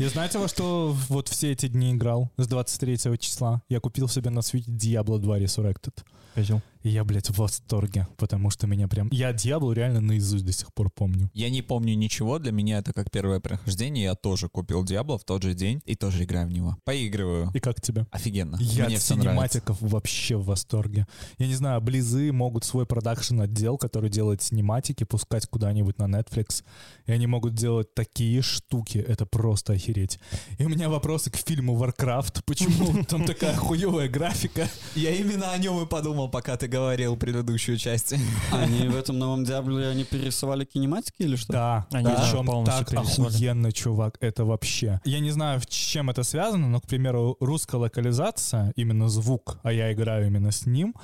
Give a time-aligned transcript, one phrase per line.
[0.00, 3.60] Я знаете, во что вот все эти дни играл с 23 числа?
[3.68, 5.92] Я купил себе на Switch Diablo 2 Resurrected.
[6.34, 6.62] Козел.
[6.82, 9.10] И я, блядь, в восторге, потому что меня прям...
[9.12, 11.30] Я Diablo реально наизусть до сих пор помню.
[11.34, 14.04] Я не помню ничего, для меня это как первое прохождение.
[14.04, 16.78] Я тоже купил Diablo в тот же день и тоже играю в него.
[16.84, 17.50] Поигрываю.
[17.52, 18.06] И как тебе?
[18.10, 18.56] Офигенно.
[18.60, 19.30] Я Мне от все нравится.
[19.30, 21.06] синематиков вообще в восторге.
[21.36, 26.64] Я не знаю, Близы могут свой продакшн отдел, который делает синематики, пускать куда-нибудь на Netflix.
[27.04, 28.96] И они могут делать такие штуки.
[28.96, 30.18] Это просто охереть.
[30.58, 32.42] И у меня вопросы к фильму Warcraft.
[32.46, 34.68] Почему там такая хуевая графика?
[34.94, 38.14] Я именно о нем и подумал, пока ты говорил предыдущую часть.
[38.52, 41.52] Они в этом новом Диабле, они перерисовали кинематики или что?
[41.52, 42.22] Да, Они да.
[42.22, 45.00] причем полностью так охуенно, чувак, это вообще.
[45.04, 49.72] Я не знаю, с чем это связано, но, к примеру, русская локализация, именно звук, а
[49.72, 50.94] я играю именно с ним,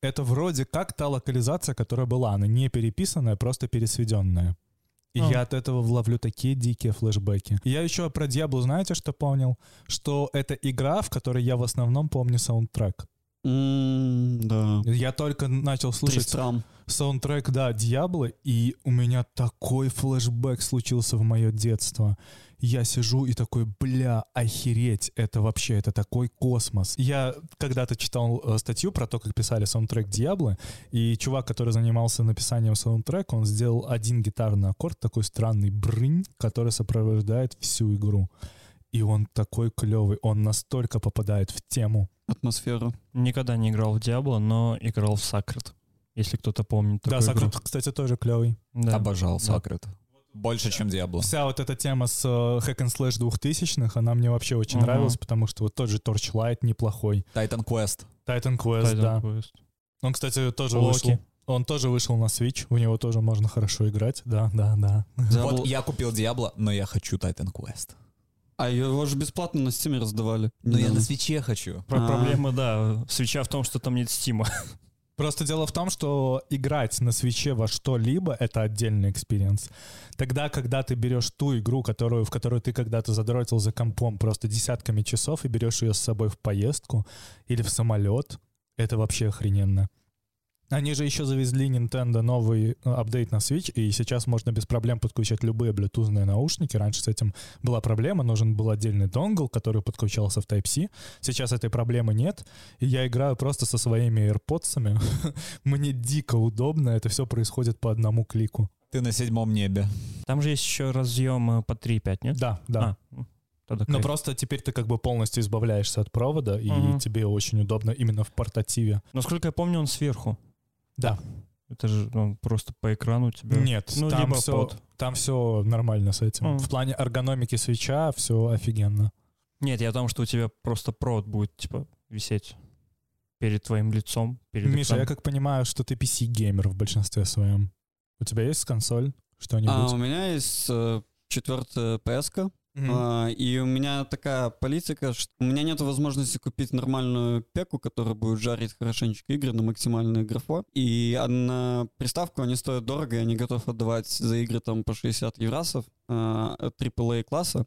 [0.00, 4.56] это вроде как та локализация, которая была, она не переписанная, просто пересведенная.
[5.14, 5.30] И А.
[5.30, 7.58] я от этого ловлю такие дикие флешбеки.
[7.64, 9.56] Я еще про Диаблу, знаете, что понял?
[9.86, 13.06] Что это игра, в которой я в основном помню саундтрек.
[13.44, 14.82] Да.
[14.84, 16.64] Я только начал слушать Тристрам.
[16.86, 22.18] саундтрек, да, Диабло, и у меня такой флешбэк случился в мое детство.
[22.60, 26.94] Я сижу и такой, бля, охереть, это вообще, это такой космос.
[26.98, 30.58] Я когда-то читал э, статью про то, как писали саундтрек Диабло,
[30.90, 36.72] и чувак, который занимался написанием саундтрека, он сделал один гитарный аккорд, такой странный брынь, который
[36.72, 38.28] сопровождает всю игру.
[38.90, 42.08] И он такой клевый, он настолько попадает в тему.
[42.26, 42.92] Атмосферу.
[43.12, 45.72] Никогда не играл в Diablo, но играл в Sacred.
[46.16, 47.22] Если кто-то помнит Да, игру.
[47.22, 48.58] Сакрут, кстати, тоже клевый.
[48.72, 48.96] Да.
[48.96, 49.86] Обожал Сакрет.
[50.38, 51.20] Больше, чем Диабло.
[51.22, 54.86] Вся вот эта тема с э, Hack and Slash 2000-х, она мне вообще очень Мгм.
[54.86, 57.26] нравилась, потому что вот тот же Torchlight неплохой.
[57.34, 58.04] Titan Quest.
[58.26, 59.18] Titan Quest, Titan да.
[59.18, 59.50] Quest.
[60.02, 61.06] Он, кстати, тоже Локи.
[61.06, 61.18] вышел.
[61.46, 64.20] Он тоже вышел на Switch, в него тоже можно хорошо играть.
[64.26, 65.06] Да, да, да.
[65.16, 67.92] Diablo- Вот я купил Diablo, но я хочу Titan Quest.
[68.58, 70.50] А его же бесплатно на Steam раздавали.
[70.62, 71.82] Но я на Switch е хочу.
[71.88, 72.06] Про- А.
[72.08, 74.46] Проблема, да, Switch а в том, что там нет Steam а.
[75.18, 79.68] Просто дело в том, что играть на Switch е во что-либо— это отдельный experience.
[80.16, 84.46] Тогда, когда ты берешь ту игру, которую, в которую ты когда-то задротил за компом просто
[84.46, 87.04] десятками часов и берешь ее с собой в поездку
[87.48, 88.38] или в самолет,
[88.76, 89.88] это вообще охрененно.
[90.70, 95.00] Они же еще завезли Nintendo новый э, апдейт на Switch, и сейчас можно без проблем
[95.00, 96.76] подключать любые блютузные наушники.
[96.76, 100.88] Раньше с этим была проблема, нужен был отдельный донгл, который подключался в Type-C.
[101.20, 102.46] Сейчас этой проблемы нет,
[102.80, 104.98] и я играю просто со своими AirPods'ами.
[105.64, 108.68] Мне дико удобно, это все происходит по одному клику.
[108.90, 109.86] Ты на седьмом небе.
[110.26, 112.36] Там же есть еще разъем э, по 3.5, нет?
[112.38, 112.96] Да, да.
[113.12, 113.26] А, м,
[113.66, 114.04] тогда Но кайф.
[114.04, 116.98] просто теперь ты как бы полностью избавляешься от провода, и Мгм.
[116.98, 119.00] тебе очень удобно именно в портативе.
[119.14, 120.38] Насколько я помню, он сверху.
[120.98, 121.18] Да.
[121.70, 123.56] Это же он просто по экрану у тебя.
[123.58, 124.82] Нет, Ну, там либо все, под.
[124.96, 126.46] там все нормально с этим.
[126.48, 126.58] Мгм.
[126.58, 129.12] В плане эргономики свеча все офигенно.
[129.60, 132.56] Нет, я о том, что у тебя просто провод будет, типа, висеть
[133.38, 135.06] перед твоим лицом, перед Миша, я экраном.
[135.06, 137.72] как понимаю, что ты PC-геймер в большинстве своем.
[138.20, 139.12] У тебя есть консоль?
[139.38, 139.70] Что-нибудь?
[139.72, 142.90] А, у меня есть э, четвертая PS-ка, Мгм.
[142.92, 148.14] а, и у меня такая политика, что у меня нет возможности купить нормальную пеку, которая
[148.14, 150.64] будет жарить хорошенечко игры на максимальное графо.
[150.74, 155.38] И на приставку они стоят дорого, я не готов отдавать за игры там по 60
[155.38, 157.66] евросов а, AAA класса.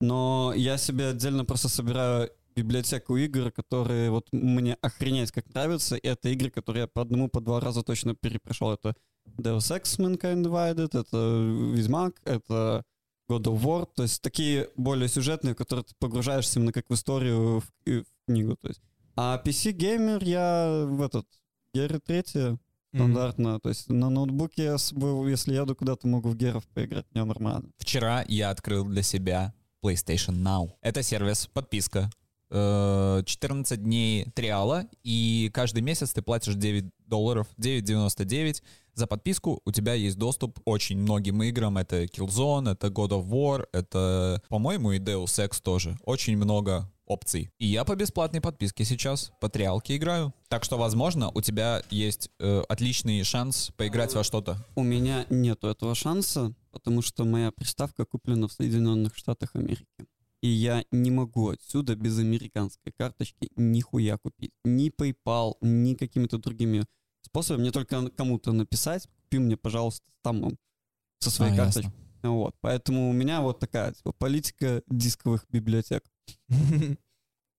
[0.00, 5.96] Но я себе отдельно просто собираю библиотеку игр, которые вот мне охренеть как нравятся.
[5.96, 8.72] И это игры, которые я по одному, по два раза точно перепрошел.
[8.72, 8.94] Это
[9.26, 12.84] Deus Ex Mankind Divided, это Ведьмак, это
[13.28, 16.94] God of War, то есть такие более сюжетные, в которые ты погружаешься именно как в
[16.94, 18.80] историю, в, в книгу, то есть.
[19.16, 21.26] А PC-геймер я в этот,
[21.72, 22.58] Геры 3
[22.94, 24.76] стандартно, то есть на ноутбуке
[25.28, 27.70] если еду куда-то, могу в Геров поиграть, мне нормально.
[27.78, 29.52] Вчера я открыл для себя
[29.82, 30.70] PlayStation Now.
[30.80, 32.10] Это сервис, подписка.
[32.50, 38.62] Э, 14 дней триала, и каждый месяц ты платишь 9 долларов, 9,99
[38.94, 39.60] за подписку.
[39.64, 41.76] У тебя есть доступ очень многим играм.
[41.78, 45.96] Это Killzone, это God of War, это, по-моему, и Deus Ex тоже.
[46.04, 47.50] Очень много опций.
[47.58, 50.32] И я по бесплатной подписке сейчас по играю.
[50.48, 54.64] Так что, возможно, у тебя есть э, отличный шанс поиграть во что-то.
[54.74, 59.86] У меня нету этого шанса, потому что моя приставка куплена в Соединенных Штатах Америки.
[60.42, 64.52] И я не могу отсюда без американской карточки нихуя купить.
[64.64, 66.84] Ни PayPal, ни какими-то другими
[67.34, 67.62] способами.
[67.62, 70.56] Мне только кому-то написать, купи мне, пожалуйста, там
[71.18, 71.86] со своей А, карточки.
[71.86, 72.30] ясно.
[72.30, 72.54] Вот.
[72.60, 76.04] Поэтому у меня вот такая типа, политика дисковых библиотек.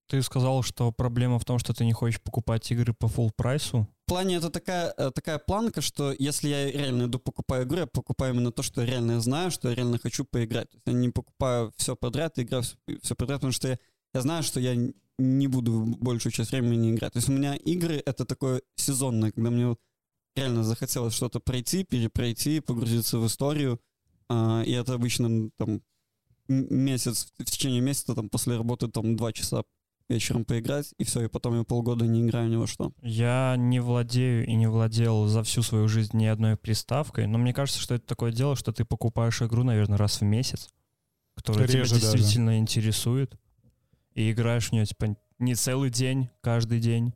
[0.07, 3.87] Ты сказал, что проблема в том, что ты не хочешь покупать игры по full прайсу.
[4.05, 8.35] плане это такая, э, такая планка, что если я реально иду покупаю игру, я покупаю
[8.35, 10.69] именно то, что я реально знаю, что я реально хочу поиграть.
[10.69, 12.63] То есть я не покупаю все подряд, играю
[13.01, 13.79] все подряд, потому что я,
[14.13, 14.75] я знаю, что я
[15.17, 17.13] не буду большую часть времени играть.
[17.13, 19.75] То есть у меня игры— это такое сезонное, когда мне
[20.35, 23.79] реально захотелось что-то пройти, перепройти, погрузиться в историю.
[24.27, 25.81] А, и это обычно там
[26.47, 29.63] месяц, в течение месяца там после работы там два часа
[30.07, 32.91] вечером поиграть, и все, и потом я полгода не играю ни во что.
[33.01, 37.53] Я не владею и не владел за всю свою жизнь ни одной приставкой, но мне
[37.53, 40.69] кажется, что это такое дело, что ты покупаешь игру, наверное, раз в месяц,
[41.35, 42.17] которая Реже тебя даже.
[42.17, 43.35] действительно интересует,
[44.15, 47.13] и играешь в нее, типа, не целый день, каждый день,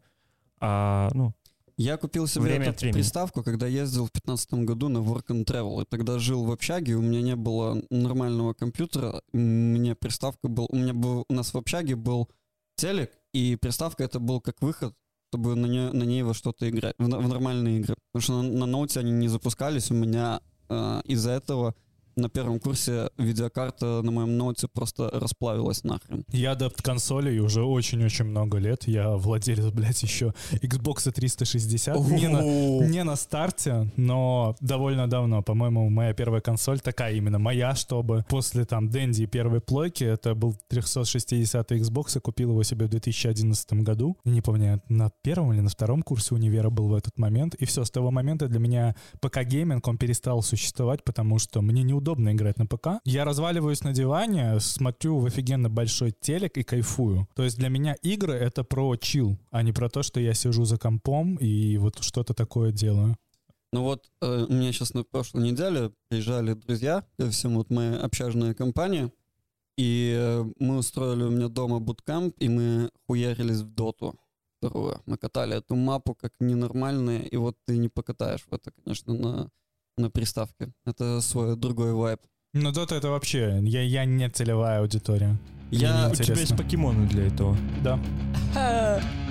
[0.60, 1.34] а, ну,
[1.78, 3.02] Я купил себе Время эту времени.
[3.02, 5.82] приставку, когда ездил в 2015 году на Work and Travel.
[5.82, 9.22] И тогда жил в общаге, у меня не было нормального компьютера.
[9.32, 10.68] Мне приставка был...
[10.70, 11.26] У меня был...
[11.30, 12.30] У нас в общаге был
[12.76, 14.94] телек, и приставка это был как выход,
[15.30, 17.96] чтобы на, нее, на ней во что-то играть, в, в нормальные игры.
[18.12, 19.90] Потому что на, на ноуте они не запускались.
[19.90, 21.76] У меня э, из-за этого
[22.20, 26.26] на первом курсе видеокарта на моем ноуте просто расплавилась нахрен.
[26.32, 28.88] Я адепт консолей уже очень-очень много лет.
[28.88, 31.98] Я владелец, блядь, еще Xbox 360.
[32.10, 32.42] Не на,
[32.88, 35.42] не на старте, но довольно давно.
[35.42, 40.56] По-моему, моя первая консоль такая именно моя, чтобы после там Дэнди первой плойки, это был
[40.68, 44.18] 360 Xbox, я купил его себе в 2011 году.
[44.26, 47.56] Не помню, на первом или на втором курсе универа был в этот момент.
[47.56, 52.09] И все, с того момента для меня ПК-гейминг, он перестал существовать, потому что мне неудобно
[52.16, 53.02] играть на ПК.
[53.06, 57.28] Я разваливаюсь на диване, смотрю в офигенно большой телек и кайфую.
[57.36, 60.66] То есть для меня игры— это про chill, а не про то, что я сижу
[60.66, 63.16] за компом и вот что-то такое делаю.
[63.72, 68.56] Ну вот э, у меня сейчас на прошлой неделе приезжали друзья, всем вот моя общажная
[68.56, 69.12] компания,
[69.78, 74.16] и э, мы устроили у меня дома bootcamp, и мы хуярились в доту
[74.58, 75.02] вторую.
[75.06, 79.50] Мы катали эту мапу как ненормальные, и вот ты не покатаешь в это, конечно, на,
[80.00, 80.72] на приставке.
[80.86, 82.20] Это свой другой вайб.
[82.54, 85.38] Ну, Dota это вообще, я, я не целевая аудитория.
[85.72, 87.56] Я, у тебя есть покемоны для этого.
[87.84, 88.00] Да.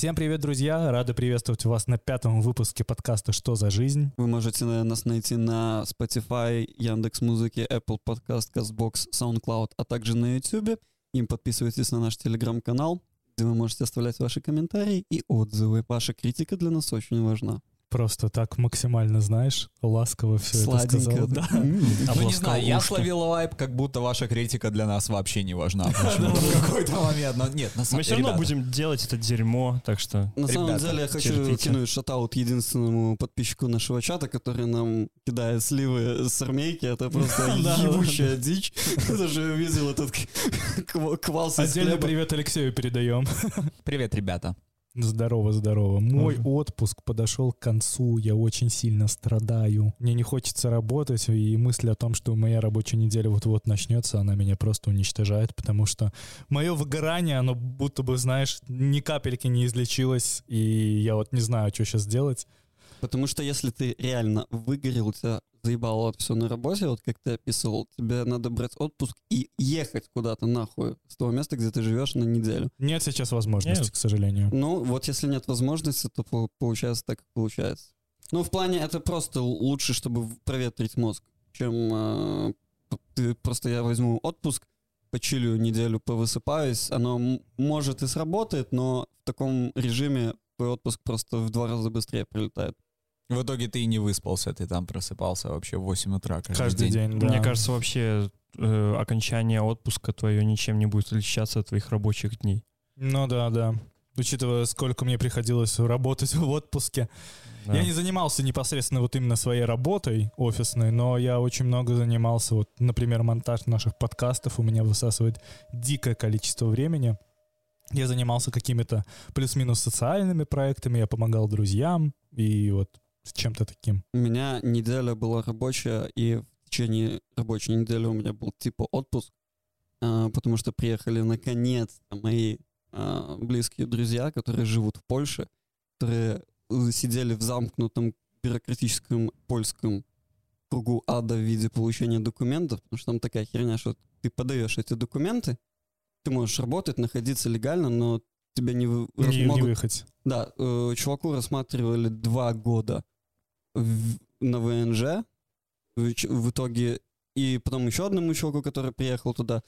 [0.00, 0.90] Всем привет, друзья!
[0.90, 4.12] Рады приветствовать вас на пятом выпуске подкаста «Что за жизнь?».
[4.16, 10.36] Вы можете нас найти на Spotify, Яндекс Музыке, Apple Podcast, CastBox, SoundCloud, а также на
[10.36, 10.80] YouTube.
[11.12, 13.02] Им подписывайтесь на наш телеграм-канал,
[13.36, 15.84] где вы можете оставлять ваши комментарии и отзывы.
[15.86, 17.60] Ваша критика для нас очень важна.
[17.90, 21.26] Просто так максимально, знаешь, ласково все это Сладенько, сказал.
[21.26, 21.48] да.
[21.50, 25.84] Ну, не знаю, я словил лайп, как будто ваша критика для нас вообще не важна.
[25.90, 27.36] В какой-то момент.
[27.36, 30.32] Но нет, на самом Мы все равно будем делать это дерьмо, так что...
[30.36, 36.28] На самом деле я хочу кинуть шатаут единственному подписчику нашего чата, который нам кидает сливы
[36.28, 36.86] с армейки.
[36.86, 37.46] Это просто
[37.82, 38.72] ебучая дичь.
[39.08, 40.12] Даже увидел этот
[40.86, 41.96] ква- квас хлеба.
[42.00, 43.26] привет Алексею передаем.
[43.82, 44.54] Привет, ребята.
[44.96, 46.00] Здорово, здорово.
[46.00, 46.46] Мой Мгм.
[46.46, 49.94] отпуск подошел к концу, я очень сильно страдаю.
[50.00, 54.34] Мне не хочется работать, и мысль о том, что моя рабочая неделя вот-вот начнется, она
[54.34, 56.12] меня просто уничтожает, потому что
[56.48, 61.70] мое выгорание, оно будто бы, знаешь, ни капельки не излечилось, и я вот не знаю,
[61.72, 62.48] что сейчас делать.
[63.00, 67.18] Потому что если ты реально выгорел, у тебя заебало вот все на работе, вот как
[67.18, 71.82] ты описывал, тебе надо брать отпуск и ехать куда-то нахуй с того места, где ты
[71.82, 72.70] живешь на неделю.
[72.78, 73.90] Нет сейчас возможности, Нет.
[73.90, 74.50] к сожалению.
[74.52, 77.86] Ну, вот если нет возможности, то по- получается так, как получается.
[78.32, 82.52] Ну, в плане это просто лучше, чтобы проветрить мозг, чем э,
[83.14, 84.66] ты просто я возьму отпуск,
[85.10, 91.50] почилю неделю, повысыпаюсь, оно может и сработает, но в таком режиме твой отпуск просто в
[91.50, 92.76] два раза быстрее прилетает.
[93.30, 96.90] В итоге ты и не выспался, ты там просыпался вообще в 8 утра каждый, Каждый
[96.90, 97.10] день.
[97.12, 97.28] день, да.
[97.28, 102.64] Мне кажется, вообще э, окончание отпуска твое ничем не будет отличаться от твоих рабочих дней.
[102.96, 103.74] Ну да, да.
[104.16, 107.08] Учитывая, сколько мне приходилось работать в отпуске,
[107.66, 107.76] Да.
[107.76, 112.68] Я не занимался непосредственно вот именно своей работой офисной, но я очень много занимался, вот,
[112.80, 115.40] например, монтаж наших подкастов у меня высасывает
[115.72, 117.16] дикое количество времени.
[117.92, 122.88] Я занимался какими-то плюс-минус социальными проектами, я помогал друзьям и вот
[123.22, 124.04] с чем-то таким.
[124.12, 129.32] У меня неделя была рабочая, и в течение рабочей недели у меня был типа отпуск,
[130.00, 132.58] а, потому что приехали наконец мои
[132.92, 135.48] а, близкие друзья, которые живут в Польше,
[135.98, 136.42] которые
[136.92, 140.04] сидели в замкнутом бюрократическом польском
[140.70, 144.94] кругу ада в виде получения документов, потому что там такая херня, что ты подаешь эти
[144.94, 145.58] документы,
[146.22, 148.22] ты можешь работать, находиться легально, но
[148.54, 150.04] тебя не, Не, не могут выехать.
[150.24, 153.04] да, э, чуваку рассматривали два года
[153.74, 155.24] в- на ВНЖ
[155.96, 157.00] в, в итоге,
[157.36, 159.62] и потом еще одному чуваку, который приехал туда,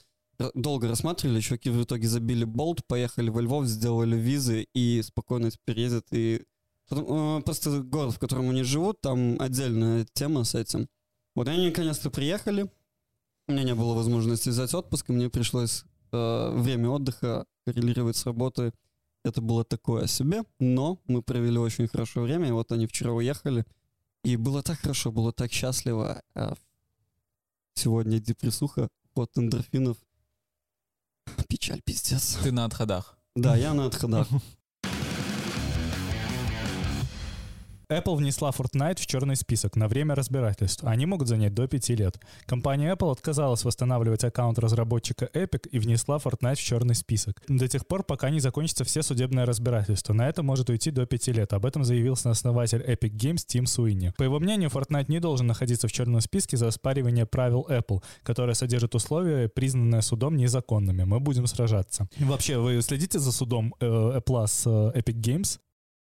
[0.55, 5.79] долго рассматривали, чуваки в итоге забили болт, поехали во Львов, сделали визы и спокойно теперь
[5.79, 6.05] ездят.
[6.11, 6.43] И
[6.89, 10.87] потом, э, просто город, в котором они живут, там отдельная тема с этим.
[11.35, 12.69] Вот они наконец-то приехали,
[13.47, 15.83] у меня не было возможности взять отпуск, и мне пришлось
[16.13, 18.71] время отдыха коррелировать с работой.
[19.23, 23.65] Это было такое себе, но мы провели очень хорошее время, и вот они вчера уехали,
[24.23, 26.21] и было так хорошо, было так счастливо.
[26.35, 26.55] А
[27.73, 29.97] сегодня депрессуха от эндорфинов.
[31.47, 32.37] Печаль, пиздец.
[32.43, 33.17] Ты на отходах.
[33.35, 34.27] Да, я на отходах.
[37.97, 40.83] Apple внесла Fortnite в черный список на время разбирательств.
[40.83, 42.19] Они могут занять до 5 лет.
[42.45, 47.41] Компания Apple отказалась восстанавливать аккаунт разработчика Epic и внесла Fortnite в черный список.
[47.47, 50.13] До тех пор, пока не закончатся все судебные разбирательства.
[50.13, 51.53] На это может уйти до 5 лет.
[51.53, 54.13] Об этом заявил основатель Epic Games Тим Суини.
[54.17, 58.53] По его мнению, Fortnite не должен находиться в черном списке за оспаривание правил Apple, которое
[58.53, 61.03] содержит условия, признанные судом незаконными.
[61.03, 62.07] Мы будем сражаться.
[62.19, 65.59] Вообще, вы следите за судом э, Apple с э, Epic Games?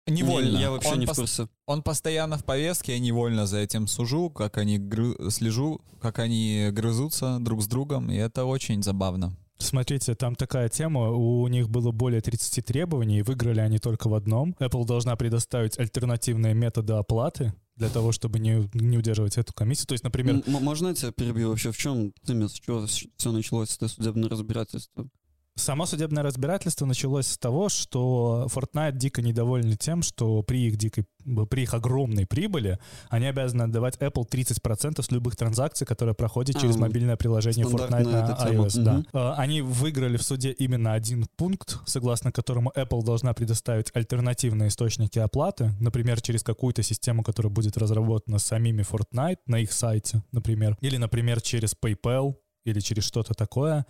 [0.08, 0.58] Невольно.
[0.58, 1.48] Я вообще он, не в курсе.
[1.68, 6.70] он постоянно в повестке, я невольно за этим сужу, как они гры- слежу, как они
[6.72, 9.36] грызутся друг с другом, и это очень забавно.
[9.60, 14.16] Смотрите, там такая тема, у них было более 30 требований, и выиграли они только в
[14.16, 14.56] одном.
[14.60, 19.86] Apple должна предоставить альтернативные методы оплаты для того, чтобы не, не удерживать эту комиссию.
[19.88, 21.50] То есть, например, М- можно я тебя перебью?
[21.50, 25.08] Вообще в чем ты с чего все началось, это судебное разбирательство?
[25.56, 31.06] Само судебное разбирательство началось с того, что Fortnite дико недовольны тем, что при их дикой,
[31.50, 32.80] при их огромной прибыли
[33.10, 38.04] они обязаны отдавать Apple 30% с любых транзакций, которые проходят через А, мобильное приложение Fortnite
[38.04, 38.66] на тема.
[38.66, 38.82] iOS.
[38.82, 39.04] Да.
[39.14, 45.20] Э, Они выиграли в суде именно один пункт, согласно которому Apple должна предоставить альтернативные источники
[45.20, 50.98] оплаты, например, через какую-то систему, которая будет разработана самими Fortnite на их сайте, например, или,
[50.98, 53.86] например, через PayPal или через что-то такое.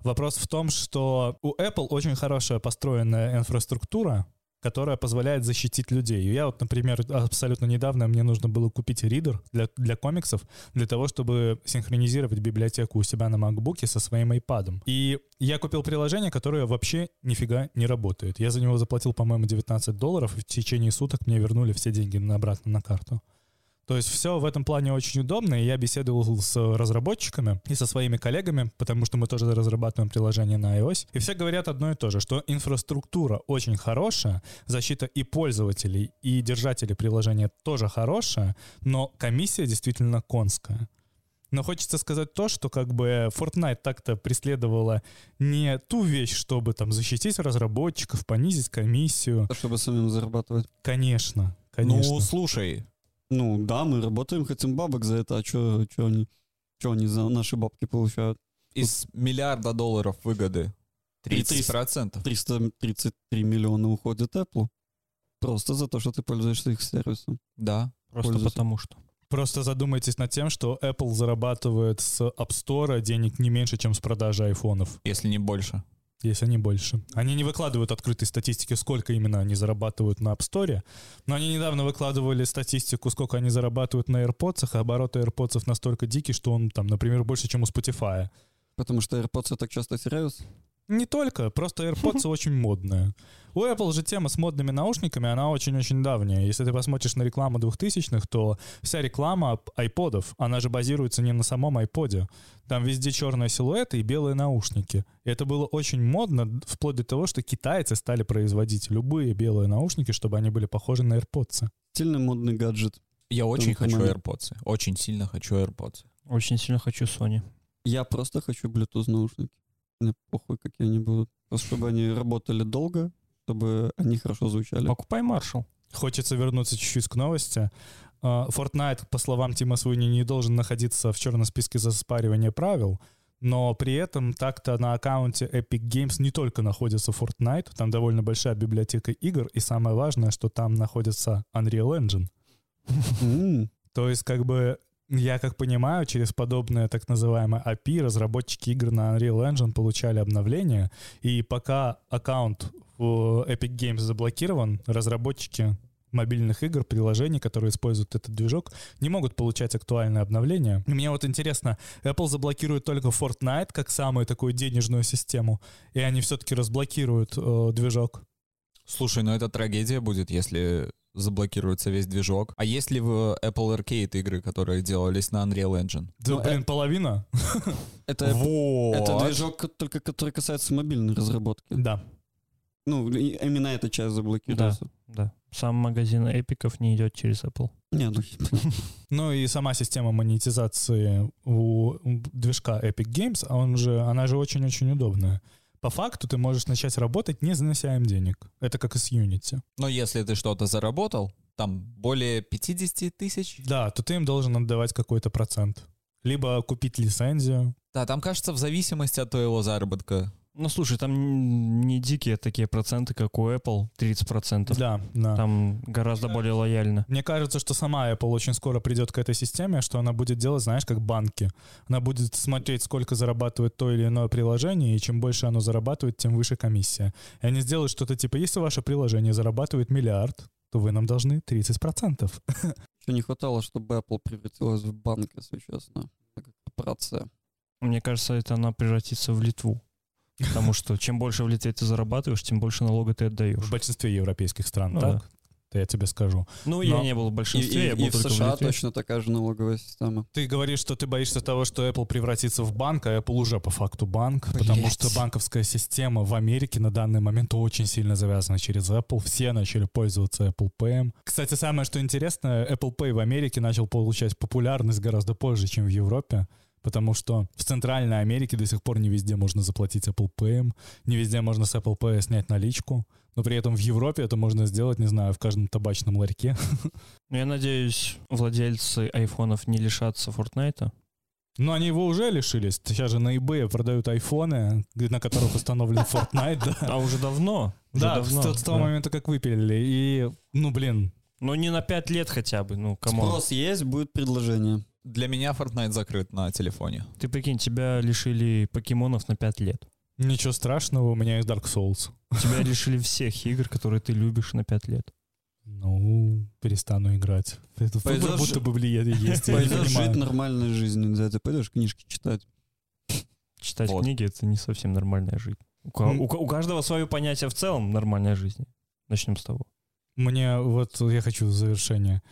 [0.00, 4.26] Вопрос в том, что у Apple очень хорошая построенная инфраструктура,
[4.64, 6.24] которая позволяет защитить людей.
[6.32, 10.40] Я вот, например, абсолютно недавно мне нужно было купить ридер для, для комиксов,
[10.72, 14.80] для того, чтобы синхронизировать библиотеку у себя на MacBook со своим iPad.
[14.86, 18.40] И я купил приложение, которое вообще нифига не работает.
[18.40, 22.16] Я за него заплатил, по-моему, 19 долларов, и в течение суток мне вернули все деньги
[22.32, 23.20] обратно на карту.
[23.86, 27.86] То есть все в этом плане очень удобно, и я беседовал с разработчиками и со
[27.86, 31.94] своими коллегами, потому что мы тоже разрабатываем приложение на iOS, и все говорят одно и
[31.94, 39.08] то же, что инфраструктура очень хорошая, защита и пользователей, и держателей приложения тоже хорошая, но
[39.18, 40.88] комиссия действительно конская.
[41.50, 45.02] Но хочется сказать то, что как бы Fortnite так-то преследовала
[45.38, 49.48] не ту вещь, чтобы там защитить разработчиков, понизить комиссию.
[49.52, 50.66] Чтобы самим зарабатывать.
[50.82, 52.14] Конечно, конечно.
[52.14, 52.84] Ну, слушай,
[53.36, 56.28] Ну да, мы работаем, хотим бабок за это, а что они,
[56.78, 58.38] чё они за наши бабки получают?
[58.74, 60.72] из миллиарда долларов выгоды
[61.24, 62.22] 30%.
[62.22, 64.68] 333 миллиона уходит Apple.
[65.40, 67.38] Просто за то, что ты пользуешься их сервисом.
[67.56, 67.92] Да.
[68.10, 68.54] Просто Пользуйся.
[68.54, 68.96] потому что.
[69.28, 74.00] Просто задумайтесь над тем, что Apple зарабатывает с App Store денег не меньше, чем с
[74.00, 75.82] продажи айфонов, Если не больше.
[76.28, 77.00] Если не больше.
[77.14, 80.82] Они не выкладывают открытой статистики, сколько именно они зарабатывают на App Store,
[81.26, 86.32] но они недавно выкладывали статистику, сколько они зарабатывают на AirPods, а обороты AirPods настолько дикий,
[86.32, 88.28] что он там, например, больше, чем у Spotify.
[88.76, 90.44] Потому что AirPods так часто теряются.
[90.88, 93.14] Не только, просто AirPods очень модные.
[93.54, 96.44] У Apple же тема с модными наушниками, она очень-очень давняя.
[96.44, 101.44] Если ты посмотришь на рекламу 2000-х, то вся реклама айподов, она же базируется не на
[101.44, 102.26] самом айподе.
[102.66, 105.04] Там везде черные силуэты и белые наушники.
[105.24, 110.10] И это было очень модно, вплоть до того, что китайцы стали производить любые белые наушники,
[110.10, 111.68] чтобы они были похожи на AirPods.
[111.92, 113.00] Сильный модный гаджет.
[113.30, 114.18] Я очень хочу момент.
[114.18, 114.56] AirPods.
[114.64, 116.04] Очень сильно хочу AirPods.
[116.28, 117.40] Очень сильно хочу Sony.
[117.84, 119.52] Я просто хочу Bluetooth наушники.
[120.00, 121.30] Мне похуй, какие они будут.
[121.48, 123.12] Просто чтобы они работали долго,
[123.44, 124.86] чтобы они хорошо звучали.
[124.86, 125.64] Покупай Marshall.
[125.92, 127.70] Хочется вернуться чуть-чуть к новости.
[128.22, 132.98] А, Fortnite, по словам Тима Суини, не должен находиться в черном списке за спаривание правил,
[133.40, 138.54] но при этом так-то на аккаунте Epic Games не только находится Fortnite, там довольно большая
[138.54, 143.68] библиотека игр, и самое важное, что там находится Unreal Engine.
[143.92, 149.16] То есть, как бы, я как понимаю, через подобное так называемое API разработчики игр на
[149.16, 150.90] Unreal Engine получали обновления,
[151.22, 155.76] и пока аккаунт в Epic Games заблокирован, разработчики
[156.14, 160.82] мобильных игр, приложений, которые используют этот движок, не могут получать актуальные обновления.
[160.86, 165.60] Мне вот интересно, Apple заблокирует только Fortnite как самую такую денежную систему,
[165.92, 168.22] и они все-таки разблокируют э, движок.
[168.86, 172.54] Слушай, ну это трагедия будет, если заблокируется весь движок.
[172.56, 176.08] А есть ли в Apple Arcade игры, которые делались на Unreal Engine?
[176.18, 177.24] Да, Ну, блин, половина.
[178.06, 178.96] Это, Вот.
[178.96, 181.66] это движок, ко- только который касается мобильной разработки.
[181.70, 182.02] Да.
[182.86, 184.88] Ну, и- именно эта часть заблокируется.
[185.08, 185.32] Да.
[185.52, 187.70] Сам магазин эпиков не идет через Apple.
[187.92, 188.20] Не, ну,
[189.10, 194.90] Ну и сама система монетизации у движка Epic Games, а он же, она же очень-очень
[194.90, 195.40] удобная.
[195.84, 198.50] По факту ты можешь начать работать, не занося им денег.
[198.58, 199.60] Это как и с Unity.
[199.76, 203.60] Но если ты что-то заработал, там более 50 тысяч.
[203.66, 205.86] Да, то ты им должен отдавать какой-то процент.
[206.22, 207.74] Либо купить лицензию.
[207.92, 210.32] Да, там, кажется, в зависимости от твоего заработка.
[210.56, 214.78] Ну, слушай, там не дикие такие проценты, как у Apple, 30%.
[214.78, 215.34] Да, да.
[215.34, 217.04] Там гораздо более лояльно.
[217.08, 220.62] Мне кажется, что сама Apple очень скоро придет к этой системе, что она будет делать,
[220.62, 221.50] знаешь, как банки.
[221.88, 226.36] Она будет смотреть, сколько зарабатывает то или иное приложение, и чем больше оно зарабатывает, тем
[226.36, 227.12] выше комиссия.
[227.42, 232.30] И они сделают что-то типа, если ваше приложение зарабатывает миллиард, то вы нам должны 30%.
[233.00, 236.08] еще не хватало, чтобы Apple превратилась в банк, если честно.
[236.36, 237.28] Как корпорация.
[237.80, 239.80] Мне кажется, это она превратится в Литву.
[240.38, 243.70] Потому что чем больше в Литве ты зарабатываешь, тем больше налога ты В отдаешь.
[243.70, 245.12] большинстве европейских стран, Ну так?
[245.18, 245.22] да.
[245.80, 246.46] Я тебе скажу.
[246.66, 248.52] Ну, я Но- не был в большинстве, и- я был и в только США в
[248.52, 248.66] Литве.
[248.68, 250.24] точно такая же налоговая система.
[250.32, 253.70] Ты говоришь, что ты боишься того, что Apple превратится в банк, а Apple уже по
[253.70, 254.92] факту банк, потому Блять.
[254.92, 259.20] что банковская система в Америке на данный момент очень сильно завязана через Apple.
[259.24, 261.10] Все начали пользоваться Apple Pay.
[261.24, 265.88] Кстати, самое что интересно, Apple Pay в Америке начал получать популярность гораздо позже, чем в
[265.88, 266.46] Европе.
[266.84, 270.70] Потому что в Центральной Америке до сих пор не везде можно заплатить Apple Pay,
[271.06, 274.66] не везде можно с Apple Pay снять наличку, но при этом в Европе это можно
[274.66, 276.56] сделать, не знаю, в каждом табачном ларьке.
[277.30, 280.92] Ну, я надеюсь, владельцы айфонов не лишатся Фортнайта.
[281.56, 282.80] Ну, они его уже лишились.
[282.84, 286.76] Сейчас же на eBay продают айфоны, на которых установлен Fortnite, да.
[286.82, 287.72] А уже давно.
[287.92, 288.84] уже Да, давно, с, с того да.
[288.84, 289.74] момента, как выпилили.
[289.78, 293.22] И, ну, блин, Ну, не на 5 лет хотя бы, ну, кому.
[293.26, 294.84] Спрос есть, будет предложение.
[295.04, 297.04] Для меня Fortnite закрыт на телефоне.
[297.18, 299.86] Ты прикинь, тебя лишили покемонов на 5 лет.
[300.16, 302.10] ничего страшного, у меня есть Dark Souls.
[302.40, 305.12] Тебя лишили всех игр, которые ты любишь на 5 лет.
[305.66, 307.58] Ну, перестану играть.
[307.76, 312.46] Это Пойдешь- будто бы влияет есть, Пойдешь жить нормальной жизнью, дядя, пойдешь книжки читать.
[313.60, 314.04] Читать Вот.
[314.04, 315.58] книги— это не совсем нормальная жизнь.
[315.84, 318.66] У, у у каждого свое понятие в целом нормальной жизни.
[319.08, 319.66] Начнем с того.
[320.16, 322.22] Мне вот, я хочу в завершение.